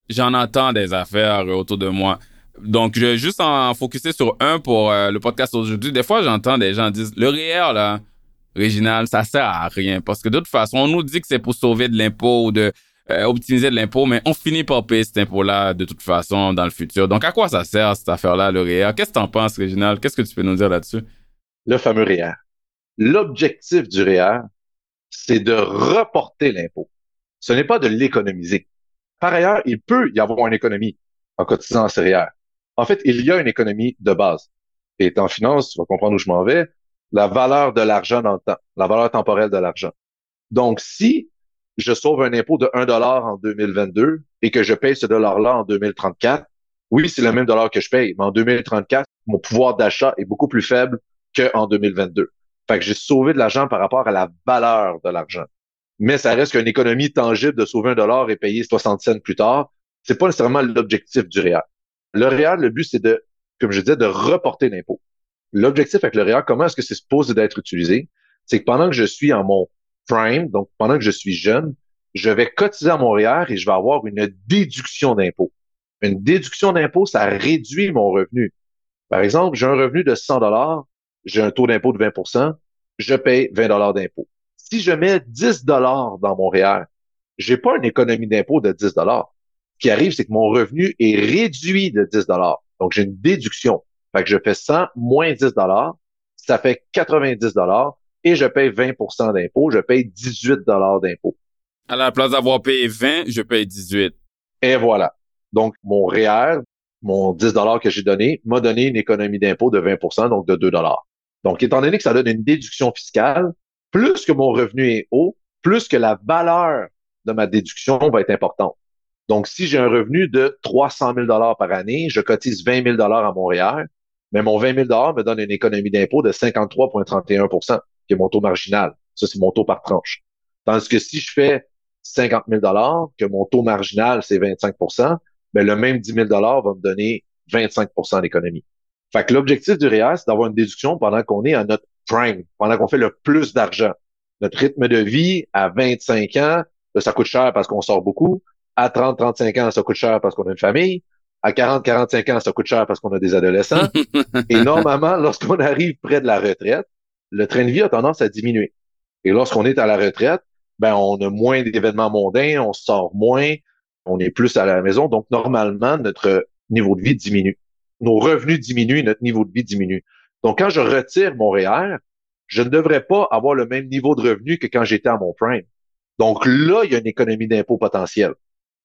[0.09, 2.19] j'en entends des affaires autour de moi.
[2.61, 5.91] Donc, je vais juste en focuser sur un pour euh, le podcast aujourd'hui.
[5.91, 7.99] Des fois, j'entends des gens dire, le REER, là,
[8.55, 10.01] original, ça sert à rien.
[10.01, 12.51] Parce que de toute façon, on nous dit que c'est pour sauver de l'impôt ou
[12.51, 12.71] de
[13.09, 16.65] euh, optimiser de l'impôt, mais on finit par payer cet impôt-là de toute façon dans
[16.65, 17.07] le futur.
[17.07, 18.91] Donc, à quoi ça sert, cette affaire-là, le REER?
[18.95, 19.99] Qu'est-ce que t'en penses, Réginal?
[19.99, 21.01] Qu'est-ce que tu peux nous dire là-dessus?
[21.67, 22.33] Le fameux REER.
[22.97, 24.39] L'objectif du REER,
[25.09, 26.89] c'est de reporter l'impôt.
[27.39, 28.67] Ce n'est pas de l'économiser.
[29.19, 30.97] Par ailleurs, il peut y avoir une économie
[31.37, 32.27] en cotisant en.
[32.75, 34.49] En fait, il y a une économie de base.
[34.99, 36.67] Et en finance, tu vas comprendre où je m'en vais,
[37.11, 39.91] la valeur de l'argent dans le temps, la valeur temporelle de l'argent.
[40.51, 41.29] Donc, si
[41.77, 45.57] je sauve un impôt de 1 dollar en 2022 et que je paye ce dollar-là
[45.57, 46.45] en 2034,
[46.91, 50.25] oui, c'est le même dollar que je paye, mais en 2034, mon pouvoir d'achat est
[50.25, 50.99] beaucoup plus faible
[51.35, 52.31] qu'en 2022.
[52.67, 55.43] Fait que j'ai sauvé de l'argent par rapport à la valeur de l'argent
[55.99, 59.35] mais ça reste qu'une économie tangible de sauver un dollar et payer 60 cents plus
[59.35, 59.71] tard.
[60.03, 61.61] C'est pas nécessairement l'objectif du REER.
[62.13, 63.23] Le REER, le but, c'est de,
[63.59, 65.01] comme je disais, de reporter l'impôt.
[65.51, 68.09] L'objectif avec le REER, comment est-ce que c'est supposé d'être utilisé?
[68.45, 69.67] C'est que pendant que je suis en mon
[70.07, 71.75] prime, donc pendant que je suis jeune,
[72.13, 75.51] je vais cotiser à mon REER et je vais avoir une déduction d'impôt.
[76.01, 78.53] Une déduction d'impôt, ça réduit mon revenu.
[79.09, 80.85] Par exemple, j'ai un revenu de 100 dollars,
[81.25, 82.53] j'ai un taux d'impôt de 20%
[82.97, 84.27] je paye 20 dollars d'impôt
[84.69, 86.83] si je mets 10 dollars dans mon REER,
[87.37, 89.33] j'ai pas une économie d'impôt de 10 dollars.
[89.75, 92.63] Ce qui arrive, c'est que mon revenu est réduit de 10 dollars.
[92.79, 93.83] Donc, j'ai une déduction.
[94.15, 95.95] Fait que je fais 100 moins 10 dollars,
[96.35, 99.69] ça fait 90 dollars et je paye 20% d'impôt.
[99.71, 101.37] Je paye 18 dollars d'impôt.
[101.87, 104.13] À la place d'avoir payé 20, je paye 18.
[104.61, 105.15] Et voilà.
[105.53, 106.59] Donc, mon REER,
[107.01, 110.55] mon 10 dollars que j'ai donné, m'a donné une économie d'impôt de 20% donc de
[110.55, 111.07] 2 dollars.
[111.43, 113.53] Donc, étant donné que ça donne une déduction fiscale,
[113.91, 116.87] plus que mon revenu est haut, plus que la valeur
[117.25, 118.75] de ma déduction va être importante.
[119.27, 123.33] Donc, si j'ai un revenu de 300 000 par année, je cotise 20 000 à
[123.33, 123.87] Montréal,
[124.31, 128.41] mais mon 20 000 me donne une économie d'impôt de 53,31% qui est mon taux
[128.41, 128.93] marginal.
[129.15, 130.23] Ça, c'est mon taux par tranche.
[130.63, 131.67] Tandis que si je fais
[132.03, 132.61] 50 000
[133.17, 135.17] que mon taux marginal, c'est 25%
[135.53, 138.63] ben, le même 10 000 va me donner 25% d'économie.
[139.11, 142.43] Fait que l'objectif du REER, c'est d'avoir une déduction pendant qu'on est à notre prime,
[142.57, 143.93] pendant qu'on fait le plus d'argent.
[144.41, 146.63] Notre rythme de vie à 25 ans,
[146.99, 148.41] ça coûte cher parce qu'on sort beaucoup.
[148.75, 151.03] À 30, 35 ans, ça coûte cher parce qu'on a une famille.
[151.41, 153.87] À 40, 45 ans, ça coûte cher parce qu'on a des adolescents.
[154.49, 156.87] Et normalement, lorsqu'on arrive près de la retraite,
[157.31, 158.73] le train de vie a tendance à diminuer.
[159.23, 160.41] Et lorsqu'on est à la retraite,
[160.79, 163.53] ben, on a moins d'événements mondains, on sort moins,
[164.05, 165.07] on est plus à la maison.
[165.07, 167.57] Donc, normalement, notre niveau de vie diminue.
[167.99, 170.03] Nos revenus diminuent, notre niveau de vie diminue.
[170.47, 171.97] Donc, quand je retire mon REER,
[172.45, 175.33] je ne devrais pas avoir le même niveau de revenu que quand j'étais à mon
[175.33, 175.65] prime.
[176.19, 178.31] Donc là, il y a une économie d'impôt potentielle.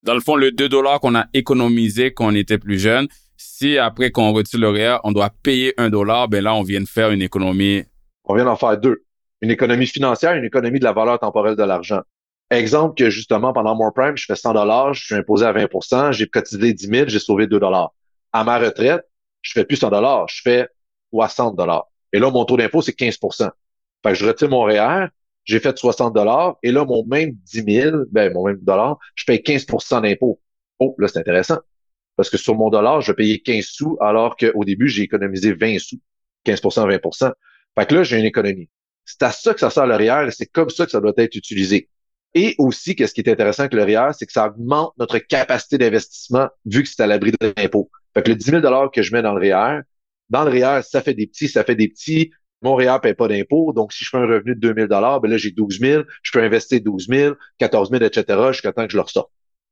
[0.03, 3.07] Dans le fond, le 2 dollars qu'on a économisé quand on était plus jeune,
[3.37, 6.81] si après qu'on retire le REER, on doit payer un dollar, ben là, on vient
[6.81, 7.85] de faire une économie.
[8.25, 9.05] On vient d'en faire deux.
[9.41, 12.01] Une économie financière, une économie de la valeur temporelle de l'argent.
[12.51, 16.11] Exemple que justement, pendant mon prime, je fais 100 dollars, je suis imposé à 20%
[16.11, 17.95] j'ai cotisé 10 000, j'ai sauvé 2 dollars.
[18.33, 19.05] À ma retraite,
[19.43, 20.67] je fais plus 100 dollars, je fais
[21.13, 21.89] 60 dollars.
[22.13, 23.51] Et là, mon taux d'impôt, c'est 15%
[24.03, 25.07] Fait que je retire mon REER,
[25.45, 29.25] j'ai fait 60 dollars, et là, mon même 10 000, ben, mon même dollar, je
[29.25, 30.41] paye 15% d'impôt.
[30.79, 31.59] Oh, là, c'est intéressant.
[32.17, 35.79] Parce que sur mon dollar, je payais 15 sous, alors qu'au début, j'ai économisé 20
[35.79, 36.01] sous.
[36.47, 37.33] 15% 20%
[37.79, 38.69] Fait que là, j'ai une économie.
[39.05, 41.13] C'est à ça que ça sert le REER, et c'est comme ça que ça doit
[41.17, 41.89] être utilisé.
[42.35, 45.77] Et aussi, qu'est-ce qui est intéressant avec le REER, c'est que ça augmente notre capacité
[45.77, 47.91] d'investissement vu que c'est à l'abri de l'impôt.
[48.15, 49.83] Fait que le 10 000 que je mets dans le REER,
[50.31, 52.33] dans le REER, ça fait des petits, ça fait des petits.
[52.63, 53.73] Mon REER paye pas d'impôt.
[53.73, 56.03] Donc, si je fais un revenu de 2000 dollars, ben là, j'ai 12 000.
[56.23, 58.53] Je peux investir 12 000, 14 000, etc.
[58.53, 59.31] jusqu'à temps que je le ressorte.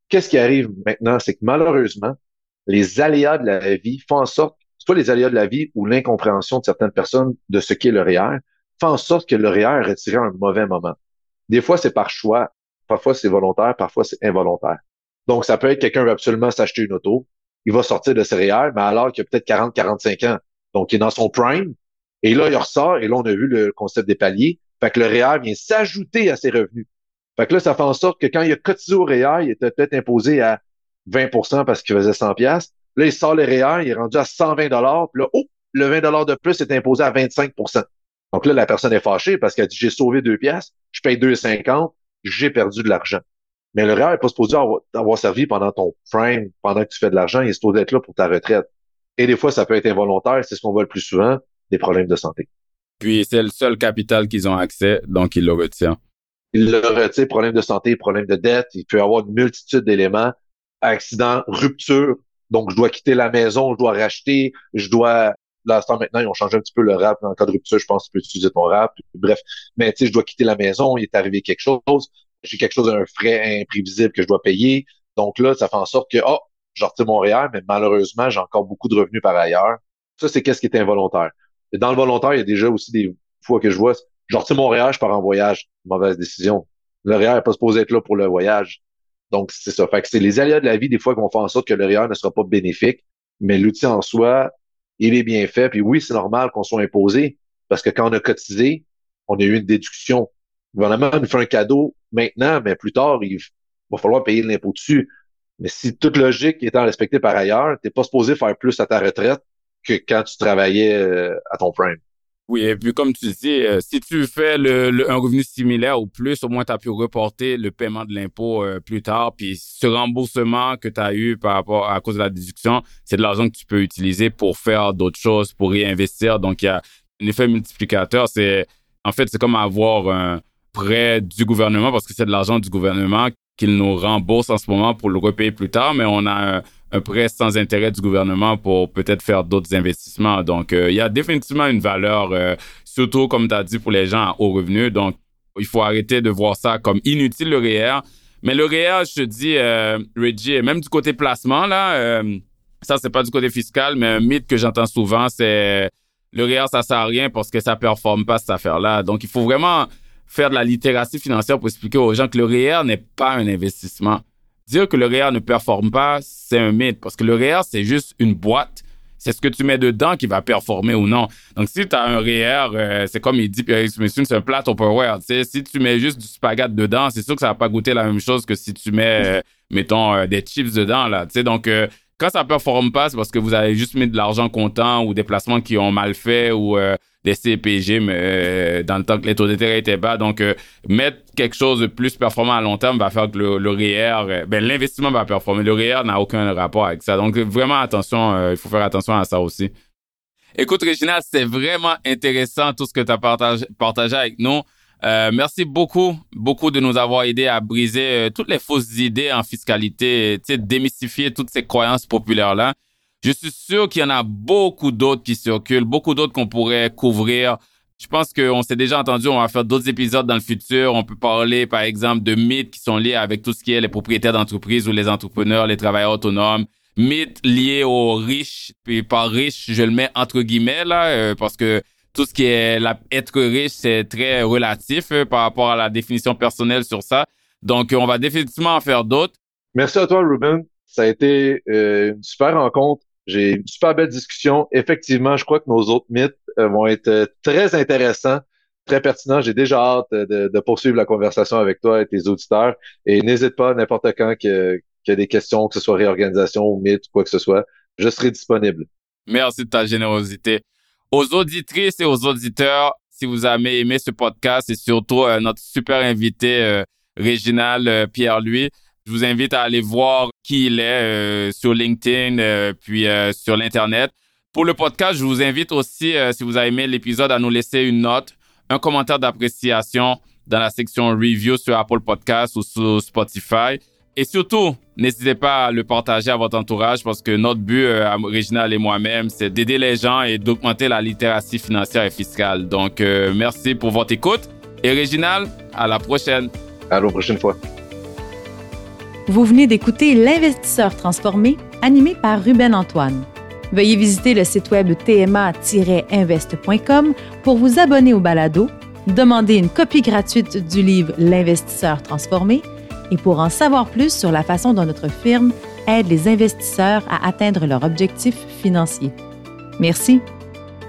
[0.08, 1.18] Qu'est-ce qui arrive maintenant?
[1.20, 2.14] C'est que malheureusement,
[2.66, 5.86] les aléas de la vie font en sorte, soit les aléas de la vie ou
[5.86, 8.38] l'incompréhension de certaines personnes de ce qu'est le REER,
[8.80, 10.94] font en sorte que le REER est retiré à un mauvais moment.
[11.48, 12.52] Des fois, c'est par choix.
[12.88, 13.76] Parfois, c'est volontaire.
[13.76, 14.78] Parfois, c'est involontaire.
[15.26, 17.26] Donc, ça peut être quelqu'un veut absolument s'acheter une auto.
[17.66, 20.38] Il va sortir de ses REER, mais alors qu'il a peut-être 40, 45 ans.
[20.74, 21.74] Donc, il est dans son prime.
[22.22, 22.98] Et là, il ressort.
[22.98, 24.60] Et là, on a vu le concept des paliers.
[24.80, 26.86] Fait que le REER vient s'ajouter à ses revenus.
[27.36, 29.50] Fait que là, ça fait en sorte que quand il a cotisé au REER, il
[29.50, 30.60] était peut-être imposé à
[31.10, 32.72] 20% parce qu'il faisait 100 pièces.
[32.96, 35.08] Là, il sort le REER, il est rendu à 120 dollars.
[35.12, 37.84] Puis là, oh, le 20 dollars de plus est imposé à 25%
[38.32, 41.16] Donc là, la personne est fâchée parce qu'elle dit, j'ai sauvé deux pièces, je paye
[41.16, 41.92] 2,50,
[42.24, 43.20] j'ai perdu de l'argent.
[43.74, 47.10] Mais le REER n'est pas supposé avoir, servi pendant ton prime, pendant que tu fais
[47.10, 48.66] de l'argent, il est supposé être là pour ta retraite.
[49.16, 51.38] Et des fois, ça peut être involontaire, c'est ce qu'on voit le plus souvent,
[51.70, 52.48] des problèmes de santé.
[52.98, 55.96] Puis c'est le seul capital qu'ils ont accès, donc ils le retirent.
[56.52, 59.84] Ils le retirent, problème de santé, problème de dette, il peut y avoir une multitude
[59.84, 60.32] d'éléments,
[60.80, 62.16] accident, rupture,
[62.50, 66.34] donc je dois quitter la maison, je dois racheter, je dois là, maintenant, ils ont
[66.34, 67.18] changé un petit peu le rap.
[67.22, 68.94] En cas de rupture, je pense que tu peux utiliser ton rap.
[69.14, 69.40] Bref.
[69.76, 72.08] Mais tu sais, je dois quitter la maison, il est arrivé quelque chose.
[72.42, 74.86] J'ai quelque chose, un frais imprévisible que je dois payer.
[75.16, 76.38] Donc là, ça fait en sorte que, oh,
[76.74, 79.78] je retire mon REER, mais malheureusement, j'ai encore beaucoup de revenus par ailleurs.
[80.18, 81.30] Ça, c'est qu'est-ce qui est involontaire.
[81.72, 83.94] Et dans le volontaire, il y a déjà aussi des fois que je vois,
[84.26, 85.68] je retire mon REER, je pars en voyage.
[85.84, 86.66] Mauvaise décision.
[87.04, 88.82] Le REER n'est pas supposé être là pour le voyage.
[89.30, 89.86] Donc, c'est ça.
[89.88, 91.66] Fait que c'est les aléas de la vie, des fois, qui vont faire en sorte
[91.66, 93.04] que le REER ne sera pas bénéfique.
[93.40, 94.50] Mais l'outil en soi,
[94.98, 95.68] il est bien fait.
[95.68, 97.38] Puis oui, c'est normal qu'on soit imposé.
[97.68, 98.84] Parce que quand on a cotisé,
[99.28, 100.28] on a eu une déduction.
[100.74, 103.38] Le gouvernement nous fait un cadeau maintenant, mais plus tard, il
[103.90, 105.08] va falloir payer l'impôt dessus.
[105.58, 108.98] Mais si toute logique étant respectée par ailleurs, t'es pas supposé faire plus à ta
[108.98, 109.40] retraite
[109.82, 111.98] que quand tu travaillais euh, à ton prime.
[112.48, 116.42] Oui, et puis comme tu dis, euh, si tu fais un revenu similaire ou plus,
[116.42, 119.36] au moins tu as pu reporter le paiement de l'impôt euh, plus tard.
[119.36, 123.16] Puis ce remboursement que tu as eu par rapport à cause de la déduction, c'est
[123.16, 126.40] de l'argent que tu peux utiliser pour faire d'autres choses, pour réinvestir.
[126.40, 126.82] Donc il y a
[127.22, 128.28] un effet multiplicateur.
[128.28, 128.66] C'est
[129.04, 130.40] en fait c'est comme avoir un
[130.72, 134.70] prêt du gouvernement parce que c'est de l'argent du gouvernement qu'il nous rembourse en ce
[134.70, 136.62] moment pour le repayer plus tard, mais on a
[136.92, 140.42] un, prêt sans intérêt du gouvernement pour peut-être faire d'autres investissements.
[140.42, 143.92] Donc, euh, il y a définitivement une valeur, euh, surtout comme tu as dit, pour
[143.92, 144.90] les gens à haut revenu.
[144.90, 145.16] Donc,
[145.58, 148.00] il faut arrêter de voir ça comme inutile, le REER.
[148.42, 152.38] Mais le REER, je te dis, euh, Reggie, même du côté placement, là, euh,
[152.82, 155.90] ça, c'est pas du côté fiscal, mais un mythe que j'entends souvent, c'est
[156.32, 159.02] le REER, ça sert à rien parce que ça performe pas, cette affaire-là.
[159.02, 159.86] Donc, il faut vraiment
[160.30, 163.48] faire de la littératie financière pour expliquer aux gens que le REER n'est pas un
[163.48, 164.20] investissement.
[164.68, 167.82] Dire que le REER ne performe pas, c'est un mythe parce que le REER, c'est
[167.82, 168.84] juste une boîte.
[169.18, 171.26] C'est ce que tu mets dedans qui va performer ou non.
[171.56, 174.62] Donc, si tu as un REER, euh, c'est comme il dit Pierre c'est un plat
[174.62, 175.18] Tupperware.
[175.20, 178.04] Si tu mets juste du spaghetti dedans, c'est sûr que ça va pas goûter la
[178.04, 181.08] même chose que si tu mets, euh, mettons, euh, des chips dedans.
[181.08, 181.68] Là, donc,
[182.18, 185.12] Quand ça performe pas, c'est parce que vous avez juste mis de l'argent comptant ou
[185.12, 186.78] des placements qui ont mal fait ou
[187.24, 190.16] des CPG mais euh, dans le temps que les taux d'intérêt étaient bas.
[190.16, 190.54] Donc, euh,
[190.88, 194.46] mettre quelque chose de plus performant à long terme va faire que le, le REER,
[194.46, 195.62] ben, l'investissement va performer.
[195.62, 197.16] Le REER n'a aucun rapport avec ça.
[197.16, 199.70] Donc, vraiment attention, il faut faire attention à ça aussi.
[200.56, 204.62] Écoute, Régina, c'est vraiment intéressant tout ce que tu as partagé, partagé avec nous.
[205.02, 209.32] Euh, merci beaucoup, beaucoup de nous avoir aidé à briser euh, toutes les fausses idées
[209.32, 212.74] en fiscalité, démystifier toutes ces croyances populaires-là.
[213.22, 216.90] Je suis sûr qu'il y en a beaucoup d'autres qui circulent, beaucoup d'autres qu'on pourrait
[216.94, 217.58] couvrir.
[217.98, 220.94] Je pense qu'on s'est déjà entendu, on va faire d'autres épisodes dans le futur.
[220.94, 223.80] On peut parler, par exemple, de mythes qui sont liés avec tout ce qui est
[223.82, 226.64] les propriétaires d'entreprise ou les entrepreneurs, les travailleurs autonomes.
[226.96, 231.58] Mythes liés aux riches, puis par riches, je le mets entre guillemets là, euh, parce
[231.58, 231.82] que
[232.14, 232.80] tout ce qui est
[233.12, 237.26] être riche, c'est très relatif euh, par rapport à la définition personnelle sur ça.
[237.62, 239.34] Donc, on va définitivement en faire d'autres.
[239.74, 240.64] Merci à toi, Ruben.
[240.86, 243.04] Ça a été euh, une super rencontre.
[243.26, 244.66] J'ai une super belle discussion.
[244.72, 248.40] Effectivement, je crois que nos autres mythes euh, vont être très intéressants,
[248.86, 249.40] très pertinents.
[249.40, 252.74] J'ai déjà hâte de, poursuivre la conversation avec toi et tes auditeurs.
[253.06, 256.80] Et n'hésite pas n'importe quand qu'il y a des questions, que ce soit réorganisation ou
[256.80, 257.64] mythe ou quoi que ce soit,
[257.98, 258.86] je serai disponible.
[259.26, 260.62] Merci de ta générosité
[261.10, 265.60] aux auditrices et aux auditeurs, si vous avez aimé ce podcast et surtout euh, notre
[265.60, 266.84] super invité euh,
[267.16, 268.70] Réginal euh, Pierre-Louis,
[269.06, 274.10] je vous invite à aller voir qui il est sur LinkedIn puis sur l'Internet.
[274.52, 277.82] Pour le podcast, je vous invite aussi, si vous avez aimé l'épisode, à nous laisser
[277.82, 278.34] une note,
[278.68, 283.78] un commentaire d'appréciation dans la section review sur Apple Podcast ou sur Spotify.
[284.16, 288.16] Et surtout, n'hésitez pas à le partager à votre entourage parce que notre but, euh,
[288.24, 292.68] Réginal et moi-même, c'est d'aider les gens et d'augmenter la littératie financière et fiscale.
[292.68, 294.50] Donc, euh, merci pour votre écoute.
[294.82, 296.50] Et Réginal, à la prochaine.
[296.90, 297.56] À la prochaine fois.
[299.28, 303.22] Vous venez d'écouter L'investisseur transformé, animé par Ruben Antoine.
[303.72, 308.68] Veuillez visiter le site web tma-invest.com pour vous abonner au balado,
[309.06, 312.62] demander une copie gratuite du livre L'investisseur transformé
[313.10, 315.52] et pour en savoir plus sur la façon dont notre firme
[315.86, 319.12] aide les investisseurs à atteindre leurs objectifs financiers.
[319.78, 320.20] Merci.